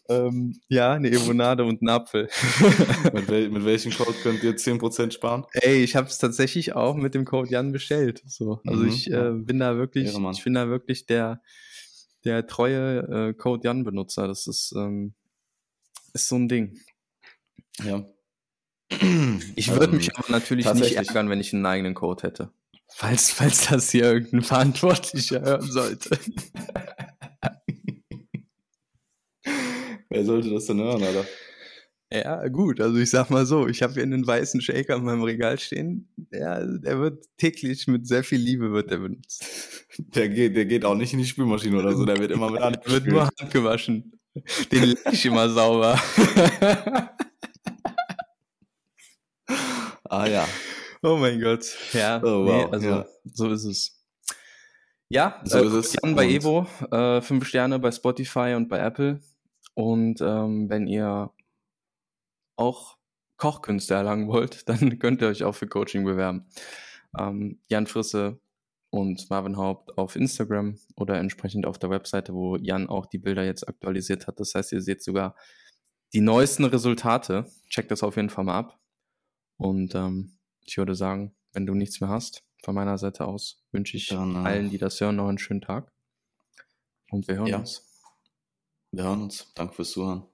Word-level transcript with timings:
Ähm, 0.09 0.59
ja, 0.67 0.93
eine 0.93 1.09
Evonade 1.09 1.63
und 1.63 1.81
ein 1.81 1.89
Apfel. 1.89 2.29
mit, 3.13 3.29
wel 3.29 3.49
mit, 3.49 3.63
welchem 3.63 3.91
Code 3.91 4.17
könnt 4.21 4.43
ihr 4.43 4.55
10% 4.55 5.11
sparen? 5.11 5.45
Ey, 5.53 5.83
ich 5.83 5.95
habe 5.95 6.07
es 6.07 6.17
tatsächlich 6.17 6.75
auch 6.75 6.95
mit 6.95 7.13
dem 7.13 7.23
Code 7.23 7.49
Jan 7.49 7.71
bestellt. 7.71 8.21
So. 8.25 8.59
Also 8.65 8.83
mhm, 8.83 8.89
ich 8.89 9.11
äh, 9.11 9.31
bin 9.31 9.59
da 9.59 9.77
wirklich, 9.77 10.13
ich 10.13 10.43
bin 10.43 10.53
da 10.53 10.67
wirklich 10.67 11.05
der, 11.05 11.41
der 12.26 12.47
treue 12.47 13.30
äh, 13.30 13.34
Code 13.34 13.67
Jan-Benutzer. 13.67 14.28
Das 14.28 14.47
ist, 14.47 14.74
ähm, 14.76 15.13
ist 16.13 16.28
so 16.28 16.36
ein 16.36 16.47
Ding. 16.47 16.80
Ja. 17.84 18.05
Ich 19.55 19.71
würde 19.71 19.86
ähm, 19.86 19.97
mich 19.97 20.15
aber 20.15 20.32
natürlich 20.32 20.71
nicht 20.74 20.95
ärgern, 20.95 21.30
wenn 21.30 21.39
ich 21.39 21.53
einen 21.53 21.65
eigenen 21.65 21.93
Code 21.95 22.24
hätte. 22.24 22.51
Falls, 22.88 23.32
falls 23.32 23.69
das 23.69 23.89
hier 23.91 24.03
irgendein 24.03 24.43
Verantwortlicher 24.43 25.41
hören 25.41 25.71
sollte. 25.71 26.19
Wer 30.09 30.26
sollte 30.26 30.51
das 30.51 30.65
denn 30.67 30.80
hören, 30.80 31.01
Alter? 31.03 31.26
Ja, 32.14 32.47
gut, 32.47 32.80
also 32.80 32.99
ich 32.99 33.09
sag 33.09 33.32
mal 33.32 33.47
so, 33.47 33.68
ich 33.68 33.82
habe 33.82 33.93
hier 33.93 34.03
einen 34.03 34.28
weißen 34.28 34.61
Shaker 34.61 34.97
in 34.97 35.03
meinem 35.03 35.24
Regal 35.24 35.57
stehen. 35.57 36.14
Der, 36.16 36.64
der 36.78 36.99
wird 36.99 37.26
täglich 37.38 37.88
mit 37.88 38.07
sehr 38.07 38.24
viel 38.24 38.39
Liebe 38.39 38.72
wird 38.72 38.91
der 38.91 38.97
benutzt. 38.97 39.43
Der 39.97 40.30
geht, 40.30 40.55
der 40.55 40.66
geht 40.66 40.86
auch 40.86 40.93
nicht 40.93 41.11
in 41.14 41.20
die 41.20 41.26
Spülmaschine 41.26 41.80
oder 41.80 41.95
so, 41.95 42.05
der 42.05 42.20
wird 42.20 42.30
immer 42.30 42.51
mit 42.51 42.61
Hand 42.61 42.82
Der 42.86 42.91
wird 42.91 43.07
nur 43.07 43.24
Hand 43.24 43.49
gewaschen. 43.51 44.20
Den 44.72 44.84
leg 44.84 44.99
ich 45.11 45.26
immer 45.26 45.49
sauber. 45.49 45.99
ah 50.03 50.28
ja. 50.28 50.47
Oh 51.01 51.18
mein 51.18 51.41
Gott. 51.41 51.66
Ja, 51.93 52.22
oh, 52.24 52.45
wow. 52.45 52.66
nee, 52.66 52.66
also 52.74 52.88
ja. 52.88 53.07
so 53.26 53.49
ist 53.51 53.64
es. 53.64 54.05
Ja, 55.09 55.41
so 55.45 55.57
äh, 55.57 55.66
ist 55.66 55.74
es. 55.74 55.95
Jan 56.01 56.14
bei 56.16 56.28
Evo, 56.28 56.68
äh, 56.91 57.22
fünf 57.22 57.47
Sterne 57.47 57.80
bei 57.80 57.91
Spotify 57.91 58.53
und 58.55 58.70
bei 58.70 58.78
Apple. 58.78 59.20
Und 59.74 60.22
ähm, 60.22 60.70
wenn 60.70 60.86
ihr 60.86 61.32
auch 62.55 62.97
Kochkünste 63.37 63.93
erlangen 63.93 64.27
wollt, 64.27 64.67
dann 64.69 64.99
könnt 64.99 65.21
ihr 65.21 65.27
euch 65.27 65.43
auch 65.43 65.55
für 65.55 65.67
Coaching 65.67 66.05
bewerben. 66.05 66.45
Ähm, 67.17 67.59
Jan 67.67 67.87
Frisse 67.87 68.39
und 68.89 69.29
Marvin 69.29 69.57
Haupt 69.57 69.97
auf 69.97 70.15
Instagram 70.15 70.77
oder 70.95 71.17
entsprechend 71.17 71.65
auf 71.65 71.79
der 71.79 71.89
Webseite, 71.89 72.33
wo 72.33 72.57
Jan 72.57 72.87
auch 72.87 73.07
die 73.07 73.17
Bilder 73.17 73.43
jetzt 73.43 73.67
aktualisiert 73.67 74.27
hat. 74.27 74.39
Das 74.39 74.53
heißt, 74.53 74.71
ihr 74.71 74.81
seht 74.81 75.03
sogar 75.03 75.35
die 76.13 76.21
neuesten 76.21 76.65
Resultate. 76.65 77.45
Checkt 77.69 77.91
das 77.91 78.03
auf 78.03 78.15
jeden 78.15 78.29
Fall 78.29 78.45
mal 78.45 78.57
ab. 78.57 78.79
Und 79.57 79.95
ähm, 79.95 80.37
ich 80.63 80.77
würde 80.77 80.95
sagen, 80.95 81.35
wenn 81.53 81.65
du 81.65 81.73
nichts 81.73 82.01
mehr 82.01 82.09
hast, 82.09 82.43
von 82.63 82.75
meiner 82.75 82.97
Seite 82.97 83.25
aus, 83.25 83.63
wünsche 83.71 83.97
ich 83.97 84.09
Dann, 84.09 84.35
äh, 84.35 84.39
allen, 84.39 84.69
die 84.69 84.77
das 84.77 84.99
hören, 85.01 85.17
noch 85.17 85.27
einen 85.27 85.37
schönen 85.37 85.61
Tag. 85.61 85.91
Und 87.09 87.27
wir 87.27 87.35
hören 87.35 87.47
ja. 87.47 87.57
uns. 87.57 87.83
Wir 88.91 89.03
hören 89.03 89.23
uns. 89.23 89.51
Danke 89.55 89.73
fürs 89.73 89.91
Zuhören. 89.91 90.32